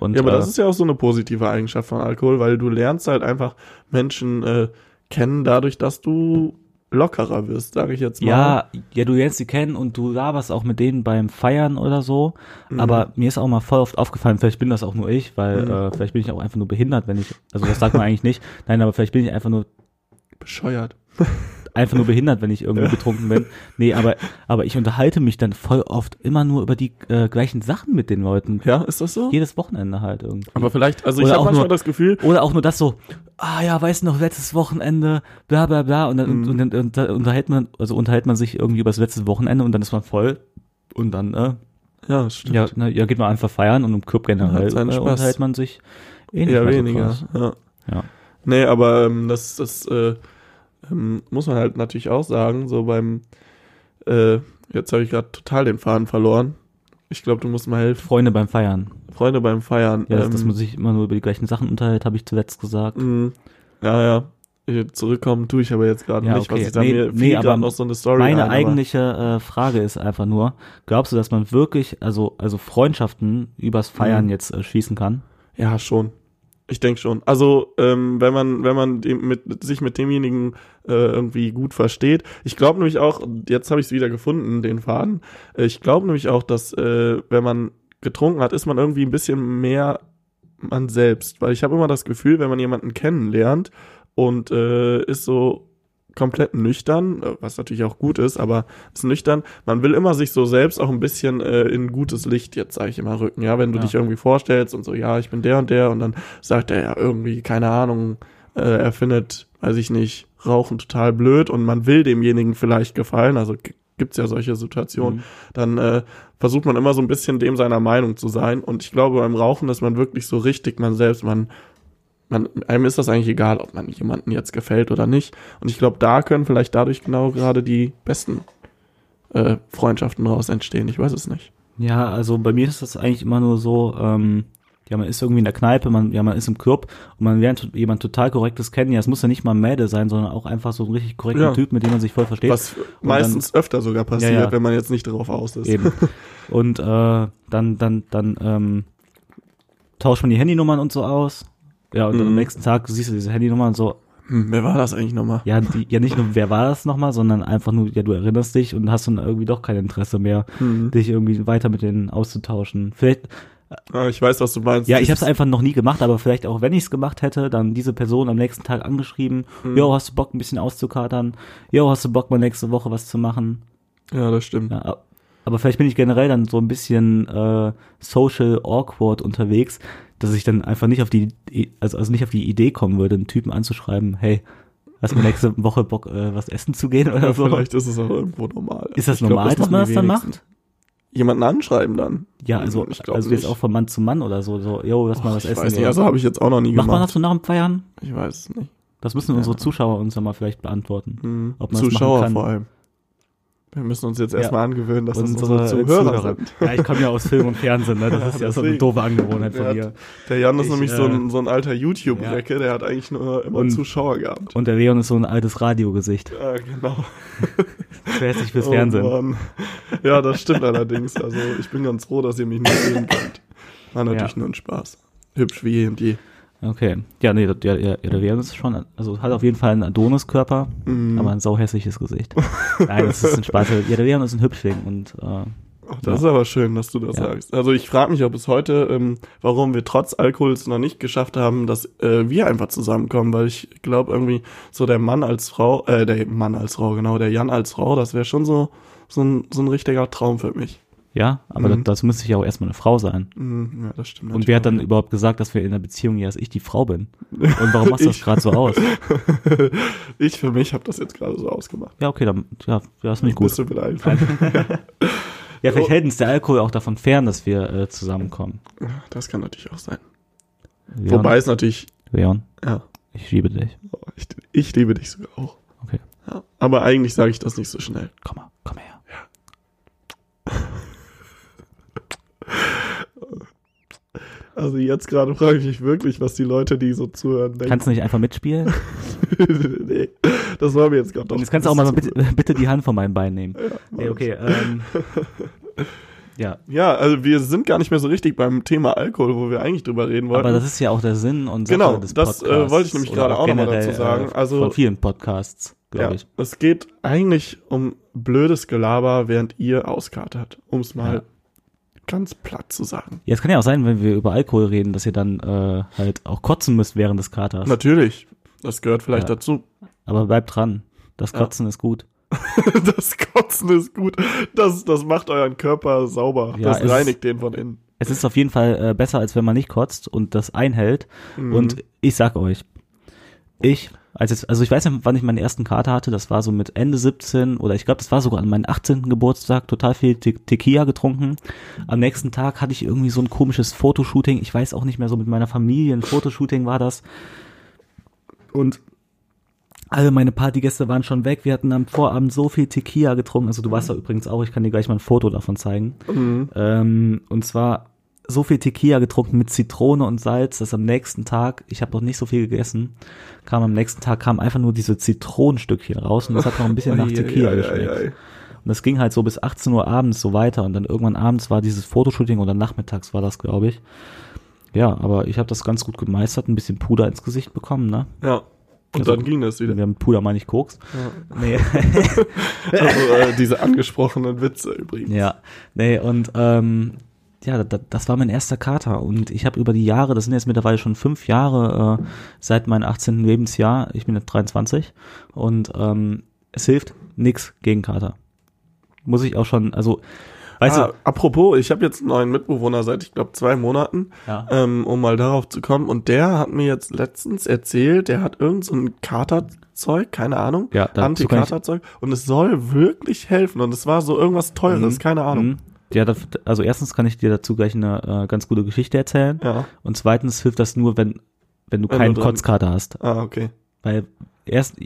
[0.00, 2.58] Und, Ja, aber äh, das ist ja auch so eine positive Eigenschaft von Alkohol, weil
[2.58, 3.54] du lernst halt einfach
[3.90, 4.68] Menschen äh,
[5.10, 6.54] kennen dadurch, dass du
[6.90, 8.28] lockerer wirst, sage ich jetzt mal.
[8.28, 12.00] Ja, ja, du lernst sie kennen und du laberst auch mit denen beim Feiern oder
[12.00, 12.32] so.
[12.70, 12.80] Mhm.
[12.80, 15.66] Aber mir ist auch mal voll oft aufgefallen, vielleicht bin das auch nur ich, weil
[15.66, 15.70] Mhm.
[15.70, 18.22] äh, vielleicht bin ich auch einfach nur behindert, wenn ich, also das sagt man eigentlich
[18.22, 18.42] nicht.
[18.66, 19.66] Nein, aber vielleicht bin ich einfach nur
[20.38, 20.96] bescheuert.
[21.74, 23.46] Einfach nur behindert, wenn ich irgendwie betrunken bin.
[23.76, 24.16] Nee, aber
[24.48, 28.10] aber ich unterhalte mich dann voll oft immer nur über die äh, gleichen Sachen mit
[28.10, 28.60] den Leuten.
[28.64, 29.30] Ja, ist das so?
[29.30, 30.50] Jedes Wochenende halt irgendwie.
[30.54, 32.78] Aber vielleicht, also ich Oder habe auch manchmal nur- das Gefühl, Oder auch nur das
[32.78, 32.94] so,
[33.36, 36.48] ah ja, weißt du noch, letztes Wochenende, bla bla bla, und dann, Mhm.
[36.48, 39.62] und, und, und, da unterhält man, also unterhält man sich irgendwie über das letzte Wochenende
[39.64, 40.40] und dann ist man voll
[40.94, 41.54] Und dann, äh,
[42.08, 42.56] Ja, stimmt.
[42.56, 45.54] ja, ne, ja, geht man einfach feiern und im Club generell seinen äh, unterhält man
[45.54, 45.78] sich
[46.32, 47.14] eh nicht Eher so weniger.
[47.34, 47.52] ja.
[47.92, 48.04] Ja.
[48.44, 50.14] Nee, aber ähm, das, das äh,
[50.90, 53.22] ähm, muss man halt natürlich auch sagen, so beim,
[54.06, 54.38] äh,
[54.72, 56.54] jetzt habe ich gerade total den Faden verloren.
[57.10, 58.06] Ich glaube, du musst mal helfen.
[58.06, 58.90] Freunde beim Feiern.
[59.12, 60.06] Freunde beim Feiern.
[60.08, 62.26] Ja, dass, dass ähm, man sich immer nur über die gleichen Sachen unterhält, habe ich
[62.26, 62.98] zuletzt gesagt.
[62.98, 63.30] mh,
[63.82, 64.24] ja, ja.
[64.66, 66.66] Ich- Zurückkommen tue ich aber jetzt gerade Ja, nicht, was okay.
[66.66, 68.98] ich da Nee, mir nee, aber noch so eine Story Meine ein, eigentliche
[69.38, 70.52] äh, Frage ist einfach nur,
[70.84, 74.30] glaubst du, dass man wirklich, also, also Freundschaften übers Feiern Mhm.
[74.30, 75.22] jetzt äh, schließen kann?
[75.56, 76.10] Ja, schon.
[76.70, 77.22] Ich denke schon.
[77.24, 80.52] Also, ähm, wenn man, wenn man dem, mit, sich mit demjenigen
[80.86, 82.24] äh, irgendwie gut versteht.
[82.44, 85.22] Ich glaube nämlich auch, jetzt habe ich es wieder gefunden, den Faden.
[85.54, 87.70] Äh, Ich glaube nämlich auch, dass äh, wenn man
[88.02, 90.00] getrunken hat, ist man irgendwie ein bisschen mehr
[90.60, 91.40] man selbst.
[91.40, 93.70] Weil ich habe immer das Gefühl, wenn man jemanden kennenlernt
[94.14, 95.67] und äh, ist so
[96.18, 99.42] komplett nüchtern, äh, was natürlich auch gut ist, aber ist nüchtern.
[99.64, 102.90] Man will immer sich so selbst auch ein bisschen äh, in gutes Licht jetzt, sage
[102.90, 103.40] ich immer, rücken.
[103.42, 103.84] Ja, wenn du Ja.
[103.84, 106.82] dich irgendwie vorstellst und so, ja, ich bin der und der und dann sagt er
[106.82, 108.18] ja irgendwie, keine Ahnung,
[108.54, 113.36] äh, er findet, weiß ich nicht, Rauchen total blöd und man will demjenigen vielleicht gefallen,
[113.36, 115.22] also g- gibt's ja solche Situationen, Mhm.
[115.54, 116.02] dann äh,
[116.38, 119.34] versucht man immer so ein bisschen dem seiner Meinung zu sein und ich glaube beim
[119.34, 121.48] Rauchen ist man wirklich so richtig man selbst, man
[122.28, 125.34] man, einem ist das eigentlich egal, ob man jemanden jetzt gefällt oder nicht.
[125.60, 128.42] Und ich glaube, da können vielleicht dadurch genau gerade die besten
[129.34, 130.88] äh, Freundschaften raus entstehen.
[130.88, 131.52] Ich weiß es nicht.
[131.78, 134.44] Ja, also bei mir ist das eigentlich immer nur so, ähm,
[134.90, 136.86] ja, man ist irgendwie in der Kneipe, man, ja, man ist im Club
[137.18, 138.90] und man lernt jemand total korrektes kennen.
[138.90, 141.16] Ja, es muss ja nicht mal ein Mädel sein, sondern auch einfach so ein richtig
[141.16, 141.52] korrekter Ja.
[141.52, 142.50] Typ, mit dem man sich voll versteht.
[142.50, 144.52] Was meistens öfter sogar passiert, Ja, ja.
[144.52, 145.68] wenn man jetzt nicht drauf aus ist.
[145.68, 145.92] Eben.
[146.50, 148.84] Und äh, dann, dann, dann ähm,
[149.98, 151.44] tauscht man die Handynummern und so aus.
[151.94, 152.38] Ja, und dann am Mhm.
[152.38, 153.96] nächsten Tag siehst du diese Handynummern und so,
[154.26, 155.40] Hm, wer war das eigentlich nochmal?
[155.46, 158.54] ja, die, ja nicht nur, wer war das nochmal, sondern einfach nur, ja, du erinnerst
[158.54, 160.90] dich und hast dann irgendwie doch kein Interesse mehr, Hm.
[160.90, 162.92] dich irgendwie weiter mit denen auszutauschen.
[162.94, 163.28] Vielleicht,
[163.92, 164.88] Ah, ich weiß, was du meinst.
[164.88, 167.20] ja, ich habe es einfach noch nie gemacht, aber vielleicht auch, wenn ich es gemacht
[167.20, 169.76] hätte, dann diese Person am nächsten Tag angeschrieben, Mhm.
[169.76, 171.34] jo, hast du Bock, ein bisschen auszukatern?
[171.70, 173.60] Jo, hast du Bock, mal nächste Woche was zu machen?
[174.12, 174.70] Ja, das stimmt.
[174.72, 174.96] Ja,
[175.44, 179.80] aber vielleicht bin ich generell dann so ein bisschen äh, social awkward unterwegs,
[180.18, 181.28] dass ich dann einfach nicht auf die,
[181.80, 184.42] also, also nicht auf die Idee kommen würde, einen Typen anzuschreiben, hey,
[185.00, 187.46] hast du nächste Woche Bock, äh, was essen zu gehen oder Ja, so?
[187.46, 188.90] vielleicht ist es auch irgendwo normal.
[188.96, 190.44] Ist das Ich glaub, normal, dass man das dann macht?
[191.12, 192.26] Jemanden anschreiben dann?
[192.44, 195.34] Ja, also, also jetzt auch von Mann zu Mann oder so, so, yo, lass mal
[195.34, 195.64] was ich essen.
[195.64, 197.04] weiß nicht, also habe ich jetzt auch noch nie Macht man gemacht.
[197.08, 197.82] das so nach dem Feiern?
[198.02, 198.70] Ich weiß es nicht.
[199.00, 201.18] Das müssen unsere Zuschauer uns ja mal vielleicht beantworten.
[201.22, 201.54] Hm.
[201.60, 202.32] Ob man das Zuschauer machen kann.
[202.34, 202.66] vor allem.
[203.74, 204.38] Wir müssen uns jetzt Ja.
[204.40, 206.34] erstmal angewöhnen, dass das Unsere unsere Zuhörer Zuhörer.
[206.36, 206.54] sind.
[206.60, 208.10] Ja, ich komme ja aus Film und Fernsehen, ne?
[208.10, 209.92] Das ist ja so eine doofe Angewohnheit von mir.
[210.28, 213.10] Der Jan ist Ich, nämlich so, äh, ein, so ein alter YouTube-Recke, der hat eigentlich
[213.10, 214.56] nur immer Und- Zuschauer gehabt.
[214.56, 216.32] Und der Leon ist so ein altes Radiogesicht.
[216.32, 217.04] Ja, genau.
[218.18, 219.02] Schwerst fürs Oh, Fernsehen.
[219.04, 219.36] Mann.
[220.02, 221.16] Ja, das stimmt allerdings.
[221.16, 223.40] Also ich bin ganz froh, dass ihr mich nicht sehen könnt.
[223.92, 224.38] War natürlich Ja.
[224.38, 224.98] nur ein Spaß.
[225.34, 226.16] Hübsch wie eh und je.
[226.60, 226.96] Okay.
[227.22, 230.66] Ja, nee, der, der, der Leon ist schon, also hat auf jeden Fall einen Adonis-Körper,
[230.86, 231.18] Mhm.
[231.18, 232.34] aber ein sauhässliches Gesicht.
[232.80, 233.68] Nein, das ist ein Spaß.
[233.88, 235.44] Ja, der Leon ist ein Hübschling und äh,
[235.90, 237.24] Ach, das ist aber schön, dass du das Ja.
[237.28, 237.54] sagst.
[237.54, 241.36] Also ich frage mich auch bis heute, ähm, warum wir trotz Alkohols noch nicht geschafft
[241.36, 245.86] haben, dass äh, wir einfach zusammenkommen, weil ich glaube irgendwie so der Mann als Frau,
[245.86, 248.68] äh, der Mann als Frau, genau, der Jan als Frau, das wäre schon so,
[249.08, 250.80] so, ein, so ein richtiger Traum für mich.
[251.18, 251.82] Ja, aber Mhm.
[251.84, 253.28] da, dazu müsste ich ja auch erstmal eine Frau sein.
[253.34, 254.32] Mhm, ja, das stimmt.
[254.32, 256.60] Und wer hat dann überhaupt gesagt, dass wir in einer Beziehung, ja, dass ich die
[256.60, 257.08] Frau bin?
[257.32, 258.76] Und warum machst du das gerade so aus?
[260.18, 261.96] ich für mich habe das jetzt gerade so ausgemacht.
[262.00, 263.48] Ja, okay, dann, ja, ja ist nicht gut.
[263.54, 264.16] Bist du einfach.
[265.60, 265.90] Ja, vielleicht Oh.
[265.90, 268.60] hält uns der Alkohol auch davon fern, dass wir äh, zusammenkommen.
[269.10, 269.98] Das kann natürlich auch sein.
[270.94, 272.80] Leon, Wobei es natürlich, Leon, ja,
[273.12, 273.76] ich liebe dich.
[274.14, 275.56] ich, ich liebe dich sogar auch.
[275.82, 275.98] Okay.
[276.30, 278.10] Ja, aber eigentlich sage ich das nicht so schnell.
[278.22, 279.00] Komm mal, komm her.
[284.54, 287.68] Also jetzt gerade frage ich mich wirklich, was die Leute, die so zuhören, denken.
[287.68, 288.72] Kannst du nicht einfach mitspielen?
[289.86, 290.08] nee,
[290.58, 291.38] das war mir jetzt gerade doch.
[291.38, 293.54] Jetzt kannst du auch mal bitte, bitte die Hand von meinem Bein nehmen.
[293.56, 294.80] Ja, Nee, okay, ähm,
[296.36, 299.62] ja, ja, also wir sind gar nicht mehr so richtig beim Thema Alkohol, wo wir
[299.62, 300.46] eigentlich drüber reden wollten.
[300.46, 302.66] aber das ist ja auch der Sinn und Sache Genau, des das, Podcasts.
[302.66, 304.28] äh, wollte ich nämlich gerade auch noch mal generell, dazu sagen.
[304.30, 306.26] Äh, Also- von vielen Podcasts, glaube ja, ich.
[306.36, 311.22] es geht eigentlich um blödes Gelaber, während ihr auskatert, um es mal Ja.
[312.08, 313.20] Ganz platt zu sagen.
[313.24, 315.84] Ja, es kann ja auch sein, wenn wir über Alkohol reden, dass ihr dann äh,
[315.96, 317.68] halt auch kotzen müsst während des Katers.
[317.68, 318.26] Natürlich,
[318.62, 319.36] das gehört vielleicht Ja.
[319.36, 319.62] dazu.
[320.04, 320.82] Aber bleibt dran.
[321.16, 321.38] Das Ja.
[321.38, 322.04] Kotzen ist gut.
[322.96, 324.16] Das Kotzen ist gut.
[324.54, 326.54] Das, das macht euren Körper sauber.
[326.58, 327.78] Ja, das reinigt den von innen.
[328.00, 331.08] Es ist auf jeden Fall äh, besser, als wenn man nicht kotzt und das einhält.
[331.36, 331.52] Mhm.
[331.54, 332.64] Und ich sag euch,
[333.60, 336.42] ich als jetzt, also ich weiß nicht, wann ich meine ersten Kater hatte, das war
[336.42, 339.02] so mit Ende 17 oder ich glaube, das war sogar an meinem 18.
[339.02, 341.36] Geburtstag, total viel Te Tequila getrunken.
[341.86, 345.08] Am nächsten Tag hatte ich irgendwie so ein komisches Fotoshooting, ich weiß auch nicht mehr,
[345.08, 347.04] so mit meiner Familie, ein Fotoshooting war das.
[348.52, 348.80] Und
[349.88, 351.44] alle meine Partygäste waren schon weg.
[351.44, 353.48] Wir hatten am Vorabend so viel Tequila getrunken.
[353.48, 354.42] Also du warst da übrigens auch.
[354.42, 355.94] Ich kann dir gleich mal ein Foto davon zeigen.
[356.54, 357.86] Ähm, und zwar
[358.30, 362.02] so viel Tequila getrunken mit Zitrone und Salz, dass am nächsten Tag, ich habe noch
[362.02, 362.94] nicht so viel gegessen,
[363.46, 366.74] kam am nächsten Tag kam einfach nur diese Zitronenstückchen raus und das hat noch ein
[366.74, 367.88] bisschen nach Tequila geschmeckt.
[368.64, 371.48] Und das ging halt so bis 18 Uhr abends so weiter und dann irgendwann abends
[371.48, 373.80] war dieses Fotoshooting oder nachmittags war das, glaube ich.
[374.74, 378.06] Ja, aber ich habe das ganz gut gemeistert, ein bisschen Puder ins Gesicht bekommen, ne?
[378.22, 378.42] Ja.
[378.94, 379.74] Und Also- dann ging das wieder.
[379.76, 380.78] Wir haben Puder meine ich Koks.
[381.40, 381.58] Nee.
[382.72, 385.10] Also äh, diese angesprochenen Witze übrigens.
[385.14, 385.36] Ja,
[385.74, 386.94] nee, und ähm,
[387.48, 390.34] ja, da, das war mein erster Kater und ich habe über die Jahre, das sind
[390.34, 392.04] jetzt mittlerweile schon fünf Jahre äh,
[392.40, 393.24] seit meinem 18.
[393.24, 394.92] Lebensjahr, ich bin jetzt 23
[395.34, 398.14] und ähm, es hilft nix gegen Kater.
[399.04, 400.00] Muss ich auch schon, also,
[400.60, 404.46] weißt ah, apropos, ich habe jetzt einen neuen Mitbewohner seit, ich glaube, zwei Monaten, Ja.
[404.50, 405.88] ähm, um mal darauf zu kommen.
[405.88, 410.68] Und der hat mir jetzt letztens erzählt, der hat irgend so ein Katerzeug, keine Ahnung,
[410.74, 411.80] Ja, Anti-Katerzeug.
[412.00, 413.60] Und es soll wirklich helfen.
[413.62, 414.98] Und es war so irgendwas Teures, Mhm.
[414.98, 415.46] keine du, Ahnung.
[415.46, 415.56] mhm.
[415.92, 416.04] Ja,
[416.44, 419.66] also erstens kann ich dir dazu gleich eine äh, ganz gute Geschichte erzählen Ja.
[419.82, 421.20] und zweitens hilft das nur, wenn,
[421.68, 423.50] wenn du Wenn keinen du Kotzkater hast, Ah, okay.
[423.82, 424.04] weil
[424.44, 424.76] erst,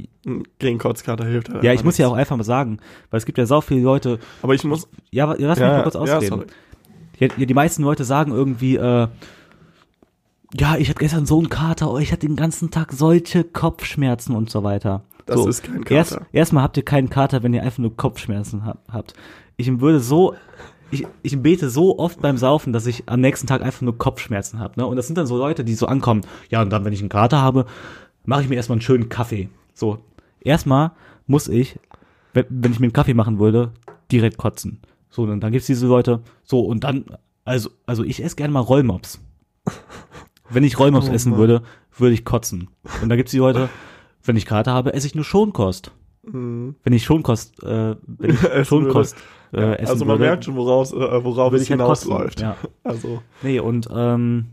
[0.59, 1.65] Gegen Kotzkater hilft er.
[1.65, 2.79] ja, ich muss ja auch einfach mal sagen,
[3.11, 4.89] weil es gibt ja sau viele Leute, Aber ich muss.
[5.11, 6.45] ja, lass mich Ja, mal kurz ausreden.
[7.19, 9.09] Ja, ja, die meisten Leute sagen irgendwie, äh,
[10.55, 14.37] ja, ich hatte gestern so einen Kater, oh, ich hatte den ganzen Tag solche Kopfschmerzen
[14.37, 15.03] und so weiter.
[15.27, 15.95] Das so, ist kein Kater.
[15.95, 19.15] Erst, erstmal habt ihr keinen Kater, wenn ihr einfach nur Kopfschmerzen hab, habt.
[19.57, 20.35] Ich würde so,
[20.93, 24.59] ich, ich bete so oft beim Saufen, dass ich am nächsten Tag einfach nur Kopfschmerzen
[24.59, 24.79] habe.
[24.79, 24.87] Ne?
[24.87, 27.09] Und das sind dann so Leute, die so ankommen, ja, und dann, wenn ich einen
[27.09, 27.65] Kater habe,
[28.25, 29.49] mache ich mir erstmal einen schönen Kaffee.
[29.73, 29.99] So,
[30.41, 30.93] erstmal
[31.27, 31.79] muss ich,
[32.35, 33.73] wenn, ich mir einen Kaffee machen würde,
[34.13, 34.81] direkt kotzen.
[35.09, 37.07] So, und dann gibt's diese Leute, so, und dann,
[37.45, 39.19] also, also ich esse gerne mal Rollmops.
[40.51, 41.63] Wenn ich Rollmops Oh essen würde,
[41.97, 42.69] würde ich kotzen.
[43.01, 43.71] Und dann gibt's die Leute,
[44.23, 45.91] wenn ich Kater habe, esse ich nur Schonkost.
[46.23, 46.77] Mhm.
[46.85, 48.91] Wenn ich Schonkost, äh, wenn ich Essen
[49.53, 52.41] Äh, essen also man würde, merkt schon, woraus, äh, worauf es halt hinausläuft.
[52.41, 52.57] Ja.
[52.85, 53.23] Also.
[53.43, 54.47] Nee, und ähm,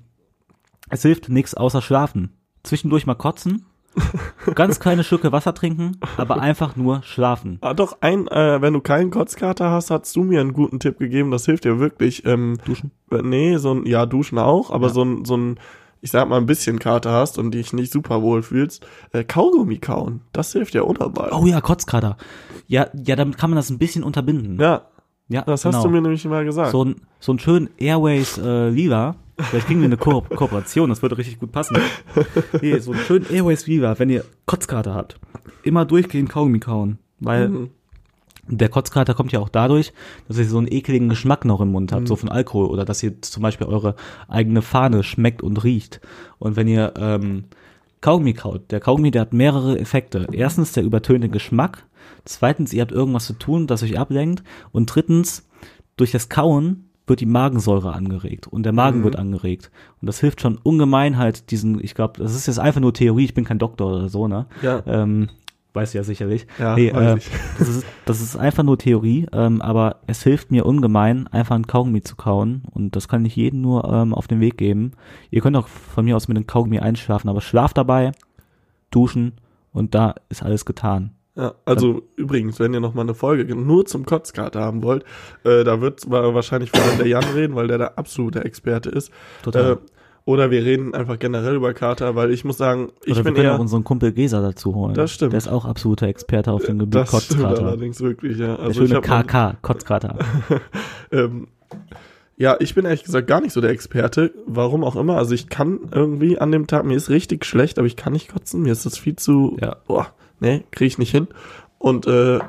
[0.89, 2.33] es hilft nichts außer schlafen.
[2.63, 3.65] Zwischendurch mal kotzen,
[4.55, 7.57] ganz kleine Stücke Wasser trinken, aber einfach nur schlafen.
[7.61, 10.99] Ah, doch, ein, äh, wenn du keinen Kotzkater hast, hast du mir einen guten Tipp
[10.99, 12.25] gegeben, das hilft dir wirklich.
[12.25, 12.91] Ähm, Duschen?
[13.11, 14.93] äh, Nee, so ein, ja, duschen auch, aber Ja.
[14.93, 15.59] so ein, so ein,
[16.01, 19.77] ich sag mal, ein bisschen Kater hast und dich nicht super wohl fühlst, äh, Kaugummi
[19.79, 21.31] kauen, das hilft ja unheimlich.
[21.31, 22.17] Oh ja, Kotzkater.
[22.69, 24.57] Ja, ja, damit kann man das ein bisschen unterbinden.
[24.59, 24.83] Ja,
[25.27, 25.75] ja das genau.
[25.75, 26.71] hast du mir nämlich mal gesagt.
[26.71, 29.15] so ein so ein schönen Airways äh, Viva.
[29.39, 31.77] Vielleicht kriegen wir eine Ko Kooperation, das würde richtig gut passen.
[32.61, 35.19] Nee, so einen schönen Airways Viva, wenn ihr Kotzkater habt.
[35.63, 37.69] Immer durchgehend Kaugummi kauen, weil Mhm.
[38.47, 39.93] der Kotzkater kommt ja auch dadurch,
[40.27, 42.07] dass ihr so einen ekligen Geschmack noch im Mund habt, Mhm.
[42.07, 43.95] so von Alkohol oder dass ihr zum Beispiel eure
[44.27, 46.01] eigene Fahne schmeckt und riecht.
[46.37, 47.45] Und wenn ihr ähm,
[48.01, 50.27] Kaugummi kaut, der Kaugummi, der hat mehrere Effekte.
[50.31, 51.85] Erstens der übertönte Geschmack,
[52.25, 55.47] zweitens ihr habt irgendwas zu tun, das euch ablenkt und drittens
[55.97, 59.03] durch das Kauen wird die Magensäure angeregt und der Magen Mhm.
[59.03, 62.81] wird angeregt und das hilft schon ungemein halt diesen, ich glaube, das ist jetzt einfach
[62.81, 64.45] nur Theorie, ich bin kein Doktor oder so, ne?
[64.61, 64.83] Ja.
[64.85, 65.29] Ähm,
[65.73, 66.45] weißt du ja sicherlich.
[66.59, 66.77] Ja, weiß
[67.27, 67.29] äh,
[67.59, 71.65] das, ist, das ist einfach nur Theorie, ähm, aber es hilft mir ungemein, einfach ein
[71.67, 74.91] Kaugummi zu kauen und das kann ich jedem nur ähm, auf den Weg geben.
[75.31, 78.11] Ihr könnt auch von mir aus mit dem Kaugummi einschlafen, aber schlaft dabei,
[78.91, 79.33] duschen
[79.73, 81.11] und da ist alles getan.
[81.39, 85.05] Ja, also übrigens, wenn ihr noch mal eine Folge nur zum Kotzkater haben wollt,
[85.45, 89.09] äh, da wird wahrscheinlich vor allem der Jan reden, weil der der absolute Experte ist.
[89.41, 89.73] Total.
[89.73, 89.77] Äh,
[90.25, 93.33] oder wir reden einfach generell über Kater, weil ich muss sagen, ich Oder wir bin
[93.35, 94.93] können eher auch unseren Kumpel Gesa dazu holen.
[94.95, 95.31] Das stimmt.
[95.31, 97.65] Der ist auch absoluter Experte auf dem Gebiet das stimmt Kotzkater.
[97.67, 98.57] allerdings wirklich, ja.
[98.57, 100.19] Der Also ich schöne KK, Kotzkater.
[101.11, 101.47] ähm,
[102.39, 105.17] ja, ich bin ehrlich gesagt gar nicht so der Experte, warum auch immer.
[105.17, 108.31] Also ich kann irgendwie an dem Tag, mir ist richtig schlecht, aber ich kann nicht
[108.33, 109.75] kotzen, mir ist das viel zu, Ja.
[109.87, 110.07] boah,
[110.39, 111.27] nee, kriege ich nicht hin.
[111.77, 112.39] Und äh,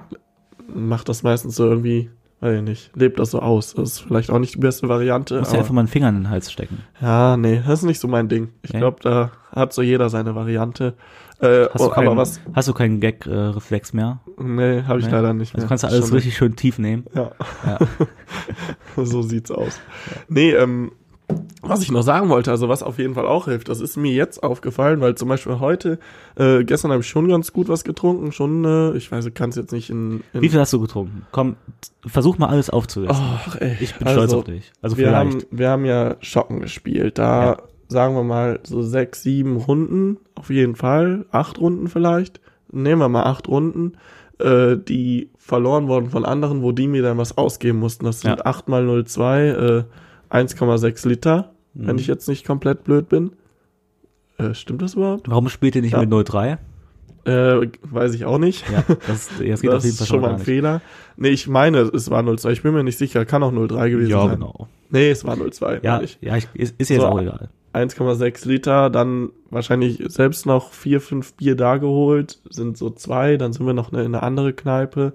[0.72, 2.08] macht das meistens so irgendwie,
[2.40, 3.74] weiß ich nicht, lebt das so aus.
[3.74, 5.40] Das ist vielleicht auch nicht die beste Variante.
[5.40, 6.78] Muss ja einfach mal einen Finger in den Hals stecken.
[7.00, 8.50] ja, nee, das ist nicht so mein Ding.
[8.62, 8.78] Ich Nee?
[8.78, 10.94] glaube, da hat so jeder seine Variante.
[11.40, 14.20] Äh, Hast du, oh, keinen, aber was, hast du keinen Gag-Reflex mehr?
[14.38, 15.12] nee, habe ich Nee?
[15.12, 15.68] leider nicht Also mehr.
[15.68, 17.04] kannst du alles Schon richtig schön tief nehmen.
[17.14, 17.30] Ja.
[17.66, 17.78] Ja.
[19.04, 19.80] so sieht's aus.
[20.28, 20.92] Nee, ähm,
[21.62, 24.12] was ich noch sagen wollte, also was auf jeden Fall auch hilft, das ist mir
[24.12, 25.98] jetzt aufgefallen, weil zum Beispiel heute,
[26.36, 29.50] äh, gestern habe ich schon ganz gut was getrunken, schon, äh, ich weiß, ich kann
[29.50, 31.24] es jetzt nicht in, in Wie viel hast du getrunken?
[31.30, 31.54] Komm,
[32.04, 33.16] versuch mal alles aufzulisten.
[33.22, 34.72] Ach, ey, ich bin also, stolz auf dich.
[34.82, 35.16] Also wir vielleicht.
[35.34, 37.56] haben, wir haben ja Schocken gespielt, da Ja.
[37.90, 42.40] Sagen wir mal, so sechs, sieben Runden, auf jeden Fall, acht Runden vielleicht.
[42.72, 43.94] Nehmen wir mal acht Runden,
[44.38, 48.04] äh, die verloren wurden von anderen, wo die mir dann was ausgeben mussten.
[48.04, 48.44] Das sind Ja.
[48.44, 49.84] 8 mal 0,2, äh,
[50.30, 51.86] 1,6 Liter, Mhm.
[51.88, 53.32] wenn ich jetzt nicht komplett blöd bin.
[54.38, 55.28] Äh, stimmt das überhaupt?
[55.28, 56.00] Warum spielt ihr nicht Ja.
[56.00, 56.58] mit 03?
[57.24, 58.64] Äh, weiß ich auch nicht.
[58.70, 60.38] Ja, das, ja, das geht das ist schon mal ein.
[60.38, 60.80] Fehler.
[61.16, 62.52] Nee, ich meine, es war 02.
[62.52, 63.26] Ich bin mir nicht sicher.
[63.26, 64.36] Kann auch 03 gewesen Ja, sein.
[64.36, 64.68] genau.
[64.88, 65.80] Nee, es war 02.
[65.82, 66.16] Ja, ich.
[66.22, 67.06] ja ich, ist, ist jetzt So.
[67.08, 67.50] auch egal.
[67.72, 73.52] 1,6 Liter, dann wahrscheinlich selbst noch vier, fünf Bier da geholt, sind so zwei, dann
[73.52, 75.12] sind wir noch in eine andere Kneipe.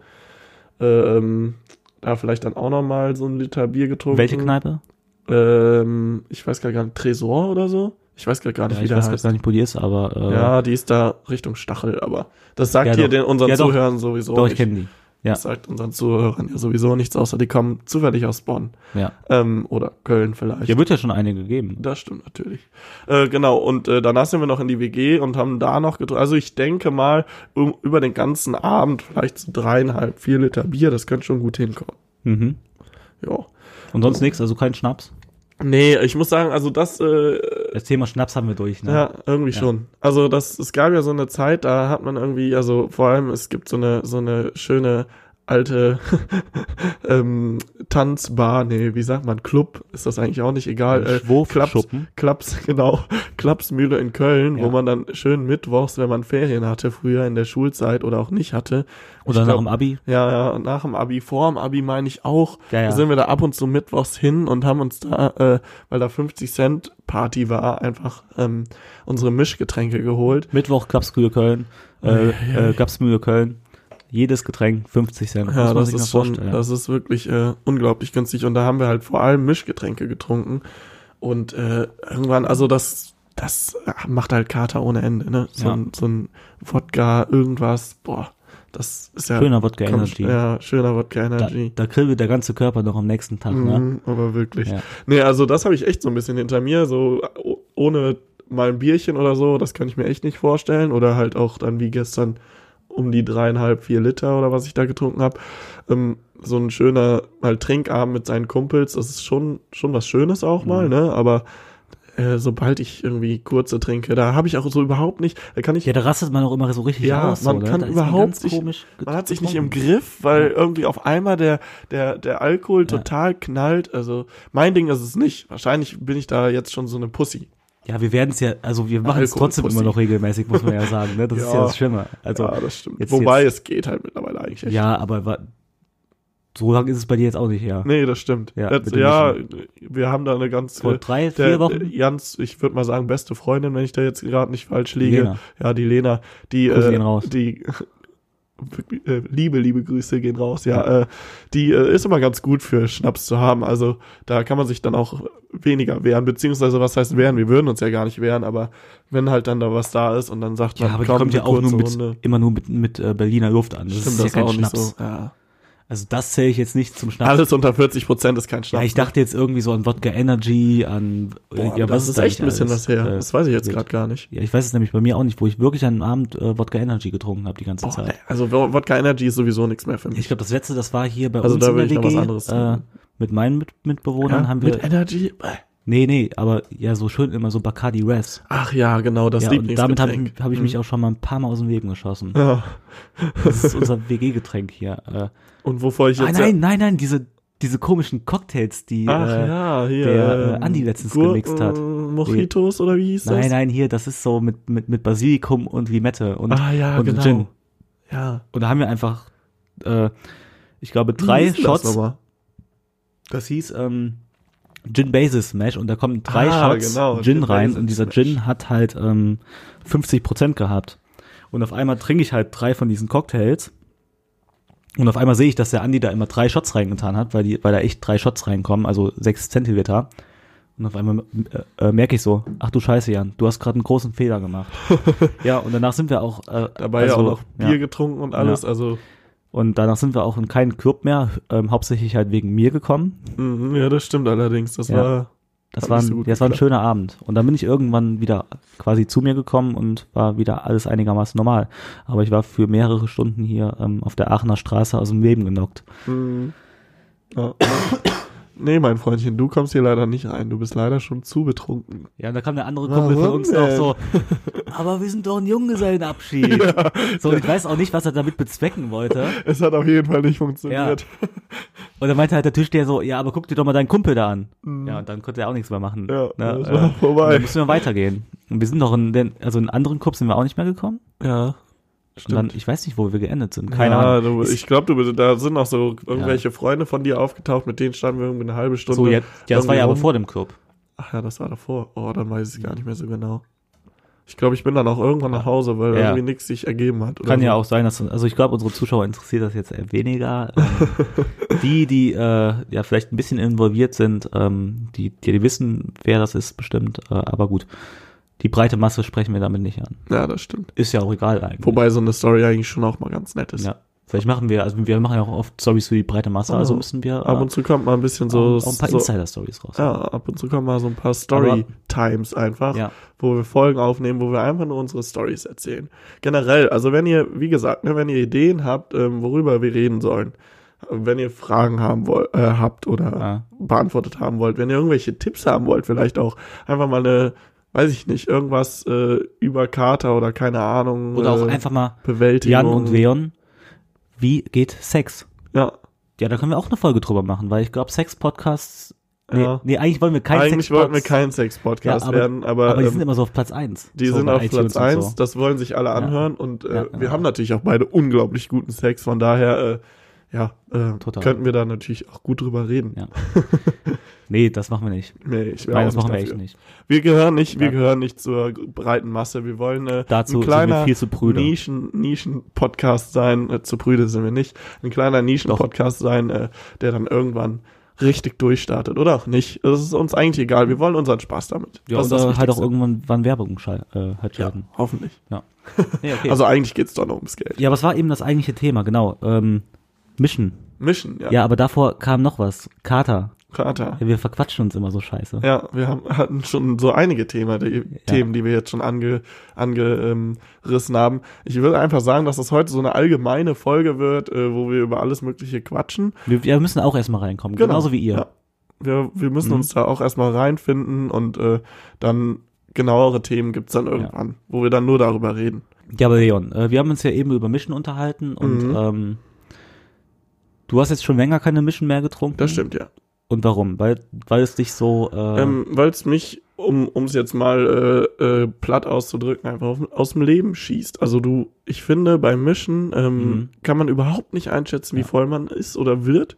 [0.79, 1.55] Ähm,
[2.01, 4.17] da vielleicht dann auch noch mal so ein Liter Bier getrunken.
[4.17, 4.79] Welche Kneipe?
[5.27, 7.95] Ähm, ich weiß gar nicht, Tresor oder so?
[8.17, 9.23] Ich weiß gar nicht, Ja, wie ich der weiß heißt.
[9.23, 12.71] gar nicht, wo die ist, aber äh, Ja, die ist da Richtung Stachel, aber das
[12.71, 13.09] sagt Ja, hier doch.
[13.11, 13.55] den unseren Ja.
[13.55, 14.57] Zuhörern sowieso doch, ich nicht.
[14.59, 14.87] kenne die.
[15.25, 18.69] Ja, Das sagt unseren Zuhörern ja sowieso nichts, außer die kommen zufällig aus Bonn.
[18.93, 19.11] ja.
[19.27, 20.65] Ähm, oder Köln vielleicht.
[20.65, 21.77] Hier wird ja schon einige geben.
[21.79, 22.59] Das stimmt natürlich.
[23.07, 25.97] Äh, genau, und äh, danach sind wir noch in die WG und haben da noch
[25.97, 26.21] getrunken.
[26.21, 30.91] Also ich denke mal, um, über den ganzen Abend vielleicht so dreieinhalb, vier Liter Bier,
[30.91, 31.95] das könnte schon gut hinkommen.
[32.23, 32.55] Mhm.
[33.27, 33.45] Ja.
[33.93, 35.11] Und sonst nichts, also kein Schnaps.
[35.63, 37.39] Nee, ich muss sagen, also das, äh,
[37.73, 38.91] Das Thema Schnaps haben wir durch, ne?
[38.91, 39.59] ja, irgendwie Ja.
[39.59, 39.87] schon.
[40.01, 43.29] Also das, es gab ja so eine Zeit, da hat man irgendwie, also vor allem,
[43.29, 45.05] es gibt so eine, so eine schöne
[45.47, 45.99] alte
[47.07, 51.05] ähm, Tanzbar, nee, wie sagt man, Club, ist das eigentlich auch nicht egal.
[51.05, 51.87] Äh, Klaps.
[52.15, 52.99] Klaps, genau,
[53.37, 54.69] Klapsmühle in Köln, wo Ja.
[54.69, 58.53] man dann schön mittwochs, wenn man Ferien hatte, früher in der Schulzeit oder auch nicht
[58.53, 58.85] hatte.
[59.25, 59.97] Oder Ich nach glaub, dem Abi.
[60.05, 62.91] Ja, ja, und nach dem Abi, vor dem Abi meine ich auch, Ja, ja.
[62.91, 66.09] sind wir da ab und zu mittwochs hin und haben uns da, äh, weil da
[66.09, 68.63] 50 Cent Party war, einfach ähm,
[69.05, 70.53] unsere Mischgetränke geholt.
[70.53, 71.65] Mittwoch Klapskühe Köln,
[72.03, 73.57] äh, äh, Klapsmühle Köln.
[74.09, 75.51] Jedes Getränk 50 Cent.
[75.55, 78.45] Ja, das mal ist schon, das ist wirklich äh, unglaublich günstig.
[78.45, 80.61] Und da haben wir halt vor allem Mischgetränke getrunken.
[81.19, 83.75] Und äh, irgendwann, also das, das
[84.07, 85.47] macht halt Kater ohne Ende, ne?
[85.51, 85.73] So, Ja.
[85.75, 86.29] ein, so ein
[86.61, 88.31] Wodka, irgendwas, boah,
[88.71, 89.39] das ist ja.
[89.39, 90.23] Schöner Wodka Energy.
[90.23, 91.71] Ja, schöner Wodka Da, Energy.
[91.75, 93.79] da kribbelt der ganze Körper noch am nächsten Tag, ne?
[93.79, 94.69] Mhm, aber wirklich.
[94.69, 94.81] Ja.
[95.07, 98.17] Nee, also das habe ich echt so ein bisschen hinter mir, so oh- ohne
[98.49, 100.91] mal ein Bierchen oder so, das kann ich mir echt nicht vorstellen.
[100.91, 102.35] Oder halt auch dann wie gestern
[102.95, 105.37] um die dreieinhalb, vier Liter oder was ich da getrunken habe.
[105.89, 110.43] Ähm, so ein schöner mal Trinkabend mit seinen Kumpels, das ist schon, schon was Schönes
[110.43, 110.69] auch Mhm.
[110.69, 111.11] mal, ne?
[111.13, 111.43] Aber
[112.17, 115.75] äh, sobald ich irgendwie kurze trinke, da habe ich auch so überhaupt nicht, da kann
[115.75, 117.43] ich Ja, da rastet man auch immer so richtig Ja, aus.
[117.43, 117.69] man so, ne?
[117.69, 119.69] kann Da überhaupt nicht- komisch man hat sich nicht im.
[119.69, 121.59] Griff, weil irgendwie auf einmal der,
[121.91, 122.87] der, der Alkohol Ja.
[122.97, 123.93] total knallt.
[123.93, 125.49] Also mein Ding ist es nicht.
[125.49, 127.49] Wahrscheinlich bin ich da jetzt schon so eine Pussy.
[127.87, 130.73] Ja, wir werden es ja, also wir machen es trotzdem immer noch regelmäßig, muss man
[130.73, 131.15] ja sagen.
[131.17, 131.27] Ne?
[131.27, 131.53] Das ist Ja.
[131.53, 132.05] ja das Schlimme.
[132.23, 132.99] Also, ja, das stimmt.
[132.99, 134.73] jetzt- Wobei jetzt- es geht halt mittlerweile eigentlich echt.
[134.73, 135.39] ja, aber
[136.57, 137.83] so lange ist es bei dir jetzt auch nicht her.
[137.85, 138.53] Nee, das stimmt.
[138.55, 139.35] Ja, dem ja
[139.81, 141.79] wir haben da eine ganz Vor äh, drei, der, vier Wochen?
[141.79, 144.95] der Jans, ich würde mal sagen, beste Freundin, wenn ich da jetzt gerade nicht falsch
[144.95, 145.17] liege.
[145.17, 145.39] Lena.
[145.61, 146.21] Ja, die Lena,
[146.53, 147.71] die, Grüße äh, die äh,
[149.29, 150.65] liebe, liebe Grüße gehen raus.
[150.65, 151.05] Ja, äh,
[151.53, 153.63] die äh, ist immer ganz gut für Schnaps zu haben.
[153.63, 157.37] Also da kann man sich dann auch weniger wehren, beziehungsweise was heißt wehren?
[157.37, 158.71] Wir würden uns ja gar nicht wehren, aber
[159.09, 161.17] wenn halt dann da was da ist und dann sagt man, Ja, aber die komm,
[161.19, 162.17] kommt ja auch nur mit, Runde.
[162.21, 163.87] immer nur mit, mit äh, Berliner Luft an.
[163.89, 164.73] Das Stimmt, ist ja das kein auch Schnaps.
[164.73, 165.03] nicht so.
[165.03, 165.33] Ja.
[165.87, 167.29] Also das zähle ich jetzt nicht zum Schnaps.
[167.29, 168.81] Alles unter 40 Prozent ist kein Schnaps.
[168.81, 172.17] ja, ich dachte jetzt irgendwie so an Wodka Energy, an Boah, ja, das was ist
[172.17, 173.05] da echt ein bisschen was her.
[173.05, 174.27] äh, das weiß ich jetzt gerade gar nicht.
[174.31, 176.35] Ja, ich weiß es nämlich bei mir auch nicht, wo ich wirklich an einem Abend
[176.35, 178.07] äh, Wodka Energy getrunken habe die ganze Boah, Zeit.
[178.09, 180.17] ey, also Wodka Energy ist sowieso nichts mehr für mich.
[180.17, 182.03] Ich glaube, das letzte, das war hier bei Also uns da in will der ich
[182.03, 182.15] noch WG.
[182.15, 182.81] was anderes äh,
[183.19, 184.73] mit meinen mit Mitbewohnern ja, haben wir.
[184.73, 185.33] mit Energy?
[185.85, 188.43] Nee, nee, aber ja, so schön immer so Bacardi Res.
[188.49, 190.45] Ach ja, genau, das Ja, und damit habe ich, Lieblingsgetränk.
[190.45, 192.33] hab ich mich auch schon mal ein paar Mal aus dem Leben geschossen.
[192.35, 192.63] Ja.
[193.43, 195.01] Das ist unser WG-Getränk hier.
[195.11, 195.27] Äh,
[195.63, 197.25] Und wovor ich ah, jetzt nein, nein, nein, diese,
[197.61, 199.07] diese komischen Cocktails, die.
[199.07, 200.05] Ach äh, ja, hier.
[200.05, 201.77] der, äh, ähm, Andi letztens Gurken, gemixt hat.
[201.77, 203.37] Mojitos oder wie hieß das?
[203.37, 206.97] Nein, nein, hier, das ist so mit, mit, mit Basilikum und Limette und, Ah ja,
[206.97, 207.21] und genau.
[207.21, 207.47] Gin.
[208.11, 208.41] Ja.
[208.51, 209.29] Und da haben wir einfach,
[209.83, 210.09] äh,
[210.81, 211.95] ich glaube, drei Shots.
[211.95, 212.13] Das?
[213.29, 214.17] Das hieß ähm,
[214.93, 218.05] Gin Basis Smash und da kommen drei Ah, Shots genau, Gin Gin rein und dieser
[218.05, 218.15] Smash.
[218.15, 219.39] Gin hat halt ähm,
[219.89, 220.99] 50% gehabt.
[221.51, 223.71] Und auf einmal trinke ich halt drei von diesen Cocktails.
[224.97, 227.43] Und auf einmal sehe ich, dass der Andi da immer drei Shots reingetan hat, weil,
[227.43, 230.09] die, weil da echt drei Shots reinkommen, also sechs Zentiliter.
[230.77, 231.23] Und auf einmal
[231.79, 234.41] äh, äh, merke ich so, ach du Scheiße, Jan, du hast gerade einen großen Fehler
[234.41, 234.71] gemacht.
[235.43, 237.77] ja, und danach sind wir auch äh, Dabei also, ja auch noch Bier ja.
[237.77, 238.65] getrunken und alles.
[238.65, 238.97] Also,
[239.55, 243.19] Und danach sind wir auch in keinen Club mehr, ähm, hauptsächlich halt wegen mir gekommen.
[243.37, 244.73] mhm, ja, das stimmt allerdings.
[244.73, 244.97] Das Ja.
[244.97, 245.31] war.
[245.71, 247.17] Das war, so ein, gut das war ein schöner Abend.
[247.21, 248.47] Und dann bin ich irgendwann wieder
[248.77, 251.69] quasi zu mir gekommen und war wieder alles einigermaßen normal.
[252.05, 255.45] Aber ich war für mehrere Stunden hier ähm, auf der Aachener Straße aus dem Leben
[255.45, 255.85] genockt.
[256.05, 256.51] Mhm.
[257.33, 257.53] Ja.
[258.57, 260.49] Nee, mein Freundchen, du kommst hier leider nicht rein.
[260.49, 262.05] Du bist leider schon zu betrunken.
[262.17, 263.77] Ja, und da kam der andere Kumpel von Warum uns noch denn?
[263.77, 263.95] so,
[264.73, 266.61] aber wir sind doch ein Junggesellenabschied.
[267.19, 269.25] So, und ich weiß auch nicht, was er damit bezwecken wollte.
[269.45, 271.05] Es hat auf jeden Fall nicht funktioniert.
[271.99, 274.15] Und dann meinte halt der Tischler so, ja, aber guck dir doch mal deinen Kumpel
[274.15, 274.47] da an.
[274.87, 276.03] Ja, und dann konnte er auch nichts mehr machen.
[276.03, 276.09] Mhm.
[276.09, 277.25] Ja, Ne, das war vorbei.
[277.25, 278.23] und Dann müssen wir weitergehen.
[278.49, 280.65] Und wir sind noch in den, also in anderen Clubs sind wir auch nicht mehr
[280.65, 280.99] gekommen.
[281.23, 281.55] Ja.
[282.17, 283.71] Und dann, ich weiß nicht, wo wir geendet sind.
[283.71, 284.43] Keine ja, Ahnung.
[284.43, 288.21] Du, ich glaube, da sind noch so irgendwelche Freunde von dir aufgetaucht, mit denen standen
[288.21, 288.95] wir irgendwie eine halbe Stunde.
[288.95, 290.53] so, ja, ja, das war ja aber vor dem Club.
[290.95, 291.91] Ach ja, das war davor.
[291.95, 293.41] Oh, dann weiß ich gar nicht mehr so genau.
[294.27, 295.99] Ich glaube, ich bin dann auch irgendwann nach Hause, weil Ja.
[296.11, 297.19] irgendwie nichts sich ergeben hat.
[297.19, 297.45] oder Kann so.
[297.45, 300.51] ja auch sein, dass, also ich glaube, unsere Zuschauer interessiert das jetzt eher weniger.
[301.61, 306.19] Die, die äh, ja vielleicht ein bisschen involviert sind, ähm, die, die, die wissen, wer
[306.19, 306.99] das ist, bestimmt.
[307.09, 307.65] Äh, aber gut,
[308.45, 309.95] die breite Masse sprechen wir damit nicht an.
[310.11, 310.71] Ja, das stimmt.
[310.75, 311.65] Ist ja auch egal eigentlich.
[311.65, 313.65] Wobei so eine Story eigentlich schon auch mal ganz nett ist.
[313.65, 313.77] Ja.
[314.07, 316.57] Vielleicht machen wir, also wir machen ja auch oft Stories für die breite Masse, Oh.
[316.57, 318.97] also müssen wir Ab und zu kommt mal ein bisschen so, auch, ein paar so
[318.99, 319.77] Insider-Stories raus.
[319.79, 322.91] ja, ab und zu kommen mal so ein paar Story-Times einfach, Ja.
[323.17, 325.89] wo wir Folgen aufnehmen, wo wir einfach nur unsere Stories erzählen.
[326.21, 330.01] Generell, also wenn ihr, wie gesagt, ne, wenn ihr Ideen habt, ähm, worüber wir reden
[330.01, 330.33] sollen,
[330.91, 333.43] wenn ihr Fragen haben wollt, äh, habt oder Ja.
[333.59, 336.35] beantwortet haben wollt, wenn ihr irgendwelche Tipps haben wollt, vielleicht auch
[336.67, 337.33] einfach mal eine,
[337.75, 341.15] weiß ich nicht, irgendwas äh, über Kater oder keine Ahnung.
[341.17, 342.51] Oder auch äh, einfach mal Bewältigung.
[342.53, 343.33] Jan und Leon,
[344.17, 345.27] wie geht Sex?
[345.53, 345.73] Ja,
[346.21, 348.95] Ja, da können wir auch eine Folge drüber machen, weil ich glaube, Sex-Podcasts,
[349.31, 349.59] nee, Ja.
[349.65, 352.77] nee, eigentlich wollen wir keinen eigentlich Sex-Pod- wollten wir kein Sex-Podcast Ja, werden, aber, aber
[352.81, 353.91] die ähm, sind immer so auf Platz eins.
[353.93, 355.05] Die so sind auf iTunes Platz und eins.
[355.09, 355.15] So.
[355.17, 358.71] das wollen sich alle anhören und äh, Ja, wir haben natürlich auch beide unglaublich guten
[358.71, 359.79] Sex, von daher äh,
[360.31, 361.21] ja, äh, Total.
[361.23, 362.93] könnten wir da natürlich auch gut drüber reden.
[362.97, 363.07] Ja.
[364.27, 365.13] Nee, das machen wir nicht.
[365.25, 366.31] Nee, ich Nein, das machen wir dafür.
[366.33, 366.57] echt nicht.
[366.87, 367.71] Wir gehören nicht, wir Ja.
[367.71, 369.45] gehören nicht zur breiten Masse.
[369.45, 371.39] Wir wollen äh, Dazu ein wir kleiner viel zu prüde.
[371.41, 373.49] Nischen, Nischen-Podcast sein.
[373.49, 374.57] Äh, zu prüde sind wir nicht.
[374.83, 376.49] Ein kleiner Nischen-Podcast sein, äh,
[376.81, 377.59] der dann irgendwann
[378.01, 379.63] richtig durchstartet oder auch nicht.
[379.63, 380.67] Das ist uns eigentlich egal.
[380.69, 381.81] Wir wollen unseren Spaß damit.
[381.87, 384.45] Ja, das und ist das äh, halt auch irgendwann wann Werbung schal äh, halt Ja,
[384.45, 384.65] schalten.
[384.77, 385.11] hoffentlich.
[386.03, 386.29] Nee, okay.
[386.29, 387.59] Also eigentlich geht's doch noch ums Geld.
[387.59, 388.83] ja, was war eben das eigentliche Thema?
[388.83, 389.17] Genau.
[389.23, 389.63] Ähm,
[390.19, 390.51] Mischen.
[390.77, 391.31] Mischen, ja.
[391.31, 391.43] Ja.
[391.43, 392.69] aber davor kam noch was.
[392.83, 393.31] Kater.
[393.55, 393.97] Kater.
[393.99, 395.39] Ja, wir verquatschen uns immer so scheiße.
[395.43, 399.21] Ja, wir haben, hatten schon so einige Themen, die, Themen, die wir jetzt schon ange,
[399.55, 401.21] angerissen haben.
[401.45, 404.81] Ich würde einfach sagen, dass das heute so eine allgemeine Folge wird, äh, wo wir
[404.81, 406.13] über alles Mögliche quatschen.
[406.25, 408.13] Wir, wir müssen auch erstmal reinkommen, genauso wie ihr.
[408.15, 408.27] Ja.
[408.81, 409.55] Wir, wir müssen Mhm.
[409.55, 411.59] uns da auch erstmal reinfinden und äh,
[411.99, 412.39] dann
[412.73, 415.61] genauere Themen gibt's dann irgendwann, wo wir dann nur darüber reden.
[415.97, 418.75] Ja, aber Leon, äh, wir haben uns ja eben über Mischen unterhalten und Mhm.
[418.75, 419.17] ähm,
[420.67, 422.37] du hast jetzt schon länger keine Mischen mehr getrunken.
[422.37, 422.87] Das stimmt, ja.
[423.27, 423.79] Und warum?
[423.79, 428.23] Weil, weil es dich so, äh, Ähm, Weil es mich, um es jetzt mal äh,
[428.23, 431.01] äh, platt auszudrücken, einfach auf, aus dem Leben schießt.
[431.01, 433.49] Also du, ich finde, beim Mischen ähm, Mhm.
[433.63, 435.07] kann man überhaupt nicht einschätzen, wie Ja.
[435.07, 436.37] voll man ist oder wird.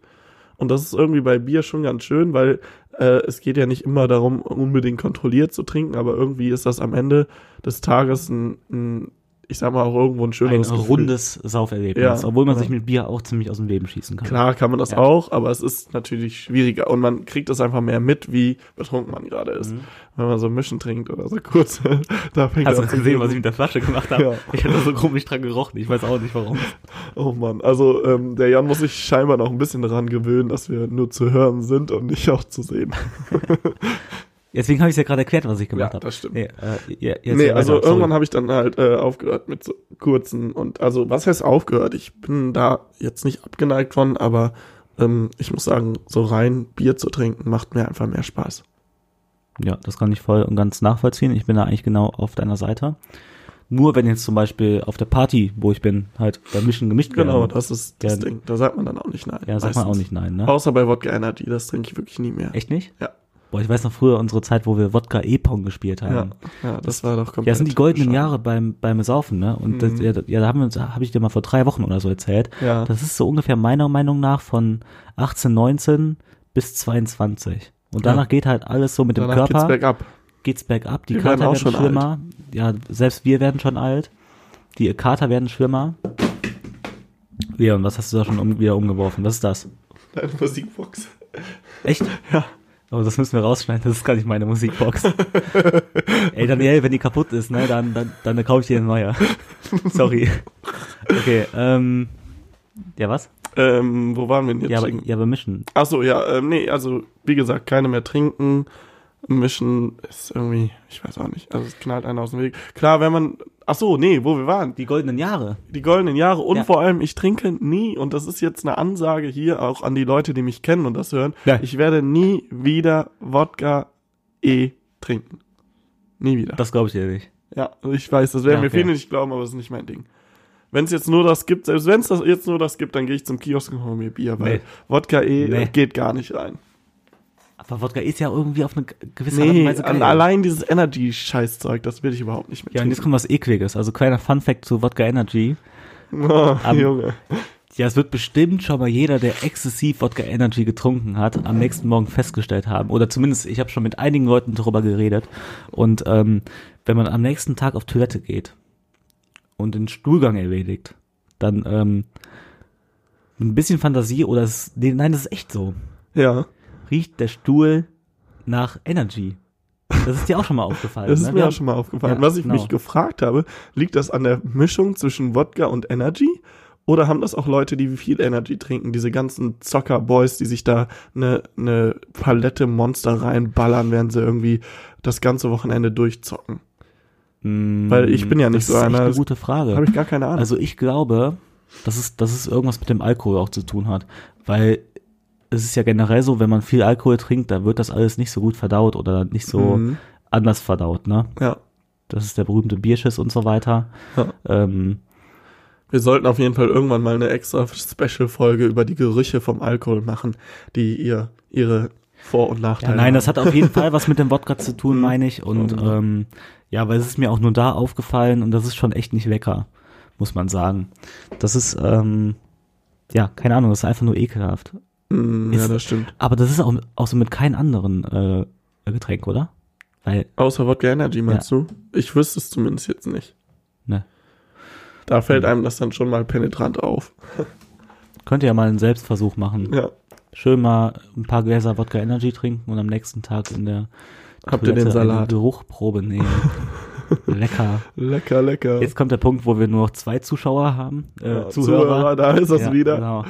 [0.55, 2.59] Und das ist irgendwie bei Bier schon ganz schön, weil
[2.97, 6.79] äh, es geht ja nicht immer darum, unbedingt kontrolliert zu trinken, aber irgendwie ist das
[6.79, 7.27] am Ende
[7.63, 9.11] des Tages ein, ein
[9.49, 10.85] ich sag mal, auch irgendwo ein ein schöneres Gefühl.
[10.85, 12.59] rundes Sauferlebnis, Ja, obwohl man ja.
[12.59, 14.27] sich mit Bier auch ziemlich aus dem Leben schießen kann.
[14.27, 14.97] Klar kann man das Ja.
[14.97, 19.11] auch, aber es ist natürlich schwieriger und man kriegt das einfach mehr mit, wie betrunken
[19.13, 19.71] man gerade ist.
[19.73, 19.79] Mhm.
[20.17, 21.81] Wenn man so Mischen trinkt oder so kurz,
[22.33, 23.19] da fängt Hast du gesehen, gehen.
[23.19, 24.37] was ich mit der Flasche gemacht habe?
[24.51, 25.77] Ich habe da so komisch dran gerochen.
[25.79, 26.57] Ich weiß auch nicht warum.
[27.15, 30.69] Oh Mann, also ähm, der Jan muss sich scheinbar noch ein bisschen daran gewöhnen, dass
[30.69, 32.93] wir nur zu hören sind und nicht auch zu sehen.
[34.53, 36.05] Deswegen habe ich ja gerade erklärt, was ich gemacht Ja, habe.
[36.05, 36.33] das stimmt.
[36.33, 40.51] Nee, äh, ja, nee, also irgendwann habe ich dann halt äh, aufgehört mit so kurzen
[40.51, 41.93] und also was heißt aufgehört?
[41.93, 44.53] Ich bin da jetzt nicht abgeneigt von, aber
[44.97, 48.63] ähm, ich muss sagen, so rein Bier zu trinken macht mir einfach mehr Spaß.
[49.63, 51.31] Ja, das kann ich voll und ganz nachvollziehen.
[51.35, 52.95] Ich bin da eigentlich genau auf deiner Seite.
[53.69, 57.13] Nur wenn jetzt zum Beispiel auf der Party, wo ich bin, halt beim Mischen gemischt
[57.13, 57.51] Genau, werden.
[57.53, 58.19] das ist das Ja.
[58.19, 58.41] Ding.
[58.45, 59.41] Da sagt man dann auch nicht nein.
[59.45, 60.47] Ja, sagt man auch nicht nein, ne?
[60.47, 62.51] Außer bei Wodka Energy, das trinke ich wirklich nie mehr.
[62.55, 62.93] Echt nicht?
[63.01, 63.09] Ja.
[63.49, 66.31] Boah, ich weiß noch früher unsere Zeit, wo wir Wodka E-Pong gespielt Ja, haben.
[66.63, 67.45] ja, das war doch komplett.
[67.47, 68.13] Ja, das sind die goldenen.
[68.13, 69.55] Jahre beim, beim Saufen, ne?
[69.55, 70.01] Und das, Mhm.
[70.01, 72.09] ja, ja, da haben wir uns, habe ich dir mal vor drei Wochen oder so
[72.09, 72.49] erzählt.
[72.61, 72.83] Ja.
[72.85, 74.81] Das ist so ungefähr meiner Meinung nach von
[75.15, 76.17] 18, 19
[76.53, 77.71] bis 22.
[77.93, 78.27] Und danach Ja.
[78.27, 79.67] geht halt alles so mit dem Danach geht's Körper.
[79.67, 80.05] bergab.
[80.43, 82.19] geht's bergab, die Wir Kater werden auch werden schon schlimmer.
[82.53, 84.11] Ja, selbst wir werden schon alt.
[84.77, 85.95] Die Kater werden schlimmer.
[87.57, 89.23] Leon, was hast du da schon um, wieder umgeworfen?
[89.23, 89.67] Was ist das?
[90.13, 91.07] Deine Musikbox.
[91.83, 92.03] Echt?
[92.31, 92.45] Ja.
[92.89, 95.03] Oh, das müssen wir rausschneiden, das ist gar nicht meine Musikbox.
[96.33, 99.13] Ey, Daniel, wenn die kaputt ist, ne, dann, dann, dann kaufe ich dir eine neue.
[99.91, 100.29] Sorry.
[101.09, 102.07] Okay, ähm,
[102.97, 103.29] ja, was?
[103.57, 104.71] Ähm, wo waren wir denn jetzt?
[104.71, 105.65] Ja, aber, ja, wir mischen.
[105.73, 108.67] Ach so, ja, ähm, nee, also wie gesagt, keine mehr trinken.
[109.27, 112.55] mischen ist irgendwie, ich weiß auch nicht, also es knallt einer aus dem Weg.
[112.73, 113.37] Klar, wenn man,
[113.67, 115.57] ach so, nee, wo wir waren, Die goldenen Jahre.
[115.69, 116.63] die goldenen Jahre und Ja.
[116.63, 120.03] vor allem, ich trinke nie, und das ist jetzt eine Ansage hier auch an die
[120.05, 121.59] Leute, die mich kennen und das hören, Ja.
[121.61, 123.91] ich werde nie wieder Wodka
[124.41, 125.39] E trinken.
[126.19, 126.55] Nie wieder.
[126.55, 127.29] Das glaube ich dir nicht.
[127.55, 128.79] Ja, ich weiß, das werden Ja, mir okay.
[128.79, 130.05] viele nicht glauben, aber das ist nicht mein Ding.
[130.71, 133.05] Wenn es jetzt nur das gibt, selbst wenn es das jetzt nur das gibt, dann
[133.05, 134.61] gehe ich zum Kiosk und hole mir Bier, weil Nee.
[134.89, 135.69] Wodka E Nee.
[135.71, 136.57] geht gar nicht rein.
[137.69, 140.01] Aber Wodka ist ja irgendwie auf eine gewisse Art und Nee, Weise geil.
[140.01, 143.75] allein dieses Energy-Scheißzeug, das will ich überhaupt nicht mehr Ja, und jetzt kommt was Ekliges.
[143.75, 145.55] Also kleiner Fun-Fact zu Wodka Energy.
[146.13, 147.13] Oh, Am- Junge.
[147.75, 151.87] Ja, es wird bestimmt schon mal jeder, der exzessiv Wodka Energy getrunken hat, am nächsten
[151.87, 152.89] Morgen festgestellt haben.
[152.89, 155.27] Oder zumindest, ich habe schon mit einigen Leuten darüber geredet.
[155.69, 156.41] Und ähm,
[156.85, 158.53] wenn man am nächsten Tag auf Toilette geht
[159.57, 160.95] und den Stuhlgang erledigt,
[161.37, 162.05] dann ähm,
[163.39, 165.75] ein bisschen Fantasie oder es, nee, nein, das ist echt so,
[166.15, 166.47] Ja,
[166.91, 167.85] riecht der Stuhl
[168.45, 169.35] nach Energy.
[170.05, 171.07] Das ist dir auch schon mal aufgefallen.
[171.09, 171.33] das ist ne?
[171.33, 172.15] mir Wir auch schon mal aufgefallen.
[172.15, 172.55] Ja, Was ich genau.
[172.55, 176.29] mich gefragt habe, liegt das an der Mischung zwischen Wodka und Energy?
[176.85, 180.87] Oder haben das auch Leute, die viel Energy trinken, diese ganzen Zocker-Boys, die sich da
[181.13, 184.61] eine ne Palette Monster reinballern, während sie irgendwie
[185.01, 186.61] das ganze Wochenende durchzocken?
[187.41, 189.01] Mm, Weil ich bin ja nicht das so ist echt einer.
[189.01, 189.75] eine gute Frage.
[189.75, 190.39] Habe ich gar keine Ahnung.
[190.39, 191.35] Also ich glaube,
[191.83, 194.05] dass es, dass es irgendwas mit dem Alkohol auch zu tun hat.
[194.45, 194.79] Weil
[195.49, 198.31] es ist ja generell so, wenn man viel Alkohol trinkt, dann wird das alles nicht
[198.31, 199.97] so gut verdaut oder nicht so Mhm.
[200.29, 201.25] anders verdaut, ne?
[201.39, 201.57] Ja.
[202.09, 203.87] Das ist der berühmte Bierschiss und so weiter.
[204.15, 204.33] Ja.
[204.45, 204.99] Ähm,
[205.89, 210.01] Wir sollten auf jeden Fall irgendwann mal eine extra Special-Folge über die Gerüche vom Alkohol
[210.01, 210.35] machen,
[210.75, 213.37] die ihr ihre Vor- und Nachteile ja, nein, das haben.
[213.37, 215.43] hat auf jeden Fall was mit dem Wodka zu tun, meine ich.
[215.43, 215.87] Und Mhm.
[215.87, 216.25] ähm,
[216.69, 219.25] ja, weil es ist mir auch nur da aufgefallen und das ist schon echt nicht
[219.27, 219.67] lecker,
[220.17, 220.89] muss man sagen.
[221.39, 222.35] Das ist, ähm,
[223.13, 224.73] ja, keine Ahnung, das ist einfach nur ekelhaft.
[225.09, 226.13] Mm, ja, ist- das stimmt.
[226.17, 228.03] Aber das ist auch, auch so mit keinem anderen
[228.85, 229.49] äh, Getränk, oder?
[230.03, 231.67] Weil, Außer Wodka Energy, meinst du?
[231.93, 233.35] Ich wüsste es zumindest jetzt nicht.
[233.85, 234.05] ne.
[235.05, 237.13] Da fällt einem das dann schon mal penetrant auf.
[238.25, 239.73] Könnt ihr ja mal einen Selbstversuch machen.
[239.73, 239.89] Ja.
[240.33, 243.87] Schön mal ein paar Gläser Wodka Energy trinken und am nächsten Tag in der
[244.45, 245.29] Habt ihr den Toilette eine Salat?
[245.29, 246.27] Geruchprobe nehmen.
[247.25, 247.81] Lecker.
[247.95, 248.81] Lecker, lecker.
[248.81, 251.05] Jetzt kommt der Punkt, wo wir nur noch zwei Zuschauer haben.
[251.21, 252.15] Äh, Ja, Zuhörer.
[252.17, 252.95] da ist das Ja, wieder.
[252.95, 253.23] Genau.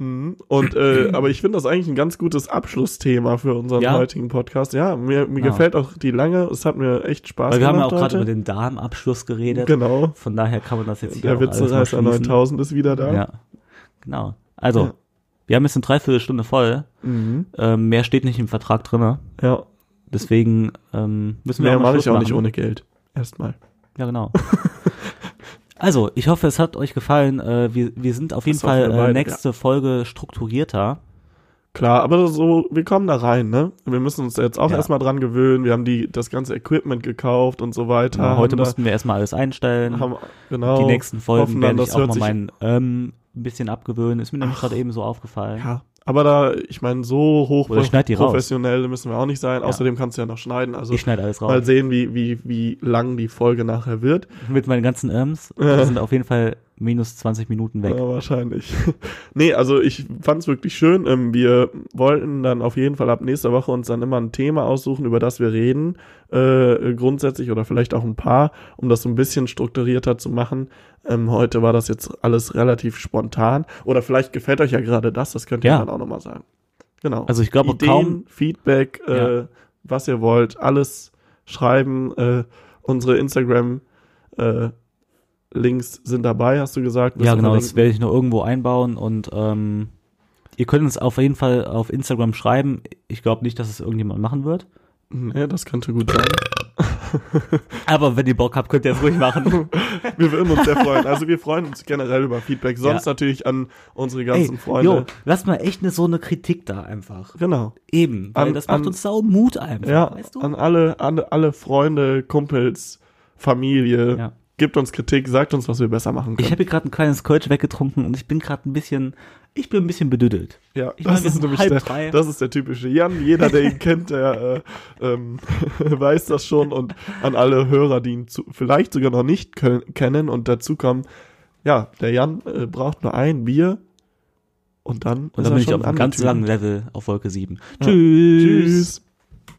[0.00, 0.36] Mhm.
[0.48, 3.92] Und äh, aber ich finde das eigentlich ein ganz gutes Abschlussthema für unseren Ja.
[3.92, 4.72] heutigen Podcast.
[4.72, 5.46] Ja, mir, mir Ja.
[5.50, 6.44] gefällt auch die Lange.
[6.50, 9.26] Es hat mir echt Spaß Weil wir haben ja auch gemacht gerade über den Darmabschluss
[9.26, 9.66] geredet.
[9.66, 10.12] Genau.
[10.14, 12.04] Von daher kann man das jetzt hier Der Witzereißer schließen.
[12.04, 13.12] 9000 ist wieder da.
[13.12, 13.28] Ja,
[14.00, 14.34] genau.
[14.56, 14.94] Also, Ja.
[15.46, 16.84] wir haben jetzt eine Dreiviertelstunde voll.
[17.02, 17.46] Mhm.
[17.58, 19.18] Ähm, mehr steht nicht im Vertrag drinne.
[19.42, 19.64] Ja.
[20.06, 22.38] Deswegen ähm, müssen wir Mehr auch mache ich auch nicht machen.
[22.38, 22.84] ohne Geld.
[23.14, 23.54] Erstmal.
[23.98, 24.32] Ja, genau.
[25.80, 27.40] also, ich hoffe, es hat euch gefallen.
[27.40, 30.98] Äh, wir, wir sind auf jeden Das Fall äh, nächste Folge strukturierter.
[31.72, 33.70] Klar, aber so, wir kommen da rein, ne?
[33.84, 34.76] Wir müssen uns jetzt auch Ja.
[34.78, 35.64] erstmal dran gewöhnen.
[35.64, 38.22] Wir haben die, das ganze Equipment gekauft und so weiter.
[38.24, 40.00] Genau, heute da- mussten wir erstmal alles einstellen.
[40.00, 40.16] haben,
[40.48, 40.78] genau.
[40.78, 44.18] Die nächsten Folgen hoffen dann, werde ich das auch mal mein ähm, ein bisschen abgewöhnen.
[44.18, 45.60] Ist mir nämlich gerade eben so aufgefallen.
[45.64, 49.62] Ja, aber da, ich meine, so hoch professionell müssen wir auch nicht sein.
[49.62, 50.74] Außerdem kannst du ja noch schneiden.
[50.74, 51.48] Also ich schneide alles raus.
[51.48, 54.26] mal sehen, wie, wie, wie lang die Folge nachher wird.
[54.48, 55.54] Mit meinen ganzen Irms.
[55.56, 57.94] Die sind auf jeden Fall minus 20 Minuten weg.
[57.96, 58.72] Ja, wahrscheinlich.
[59.34, 61.06] nee, also ich fand's wirklich schön.
[61.06, 64.64] Ähm, wir wollten dann auf jeden Fall ab nächster Woche uns dann immer ein Thema
[64.64, 65.96] aussuchen, über das wir reden,
[66.30, 70.68] äh, grundsätzlich oder vielleicht auch ein paar, um das so ein bisschen strukturierter zu machen.
[71.06, 73.66] Ähm, heute war das jetzt alles relativ spontan.
[73.84, 75.78] Oder vielleicht gefällt euch ja gerade das, das könnt ihr Ja.
[75.80, 76.44] dann auch nochmal sagen.
[77.02, 77.24] Genau.
[77.26, 79.48] Also ich glaube kaum, Feedback, äh, Ja.
[79.84, 81.12] was ihr wollt, alles
[81.44, 82.12] schreiben.
[82.16, 82.44] Äh,
[82.82, 83.80] unsere Instagram
[84.38, 84.68] äh,
[85.52, 87.20] Links sind dabei, hast du gesagt.
[87.20, 89.88] Ja genau, das werde ich noch irgendwo einbauen und ähm,
[90.56, 92.82] ihr könnt uns auf jeden Fall auf Instagram schreiben.
[93.08, 94.66] Ich glaube nicht, dass es irgendjemand machen wird.
[95.12, 96.24] Nee, das könnte gut sein.
[97.86, 99.68] Aber wenn ihr Bock habt, könnt ihr es ruhig machen.
[100.16, 101.06] Wir würden uns sehr freuen.
[101.06, 102.78] Also wir freuen uns generell über Feedback.
[102.78, 103.10] Sonst Ja.
[103.12, 104.84] natürlich an unsere Ey, ganzen Freunde.
[104.90, 107.34] jo, lasst mal echt ne, so eine Kritik da einfach.
[107.38, 107.74] Genau.
[107.90, 110.40] Eben, weil An- das macht an- uns sau Mut einfach, Ja, weißt du?
[110.40, 113.00] an alle, an alle Freunde, Kumpels,
[113.36, 114.16] Familie.
[114.16, 114.32] Ja.
[114.60, 116.44] Gebt uns Kritik, sagt uns, was wir besser machen können.
[116.44, 119.14] Ich habe hier gerade ein kleines Kölsch weggetrunken und ich bin gerade ein bisschen,
[119.54, 120.60] ich bin ein bisschen bedüdelt.
[120.74, 123.24] ja, ich das ist nämlich der, das ist der typische Jan.
[123.24, 124.62] Jeder, der ihn kennt, der
[125.00, 125.38] äh, ähm,
[125.78, 126.72] weiß das schon.
[126.72, 130.76] Und an alle Hörer, die ihn zu, vielleicht sogar noch nicht können, kennen und dazu
[130.76, 131.06] kommen,
[131.64, 133.78] ja, der Jan äh, braucht nur ein Bier
[134.82, 137.58] und dann Und dann bin ich auf einem ganz langen Level auf Wolke 7.
[137.80, 137.86] Ja.
[137.86, 138.44] Tschüss.
[138.44, 139.09] Tschüss.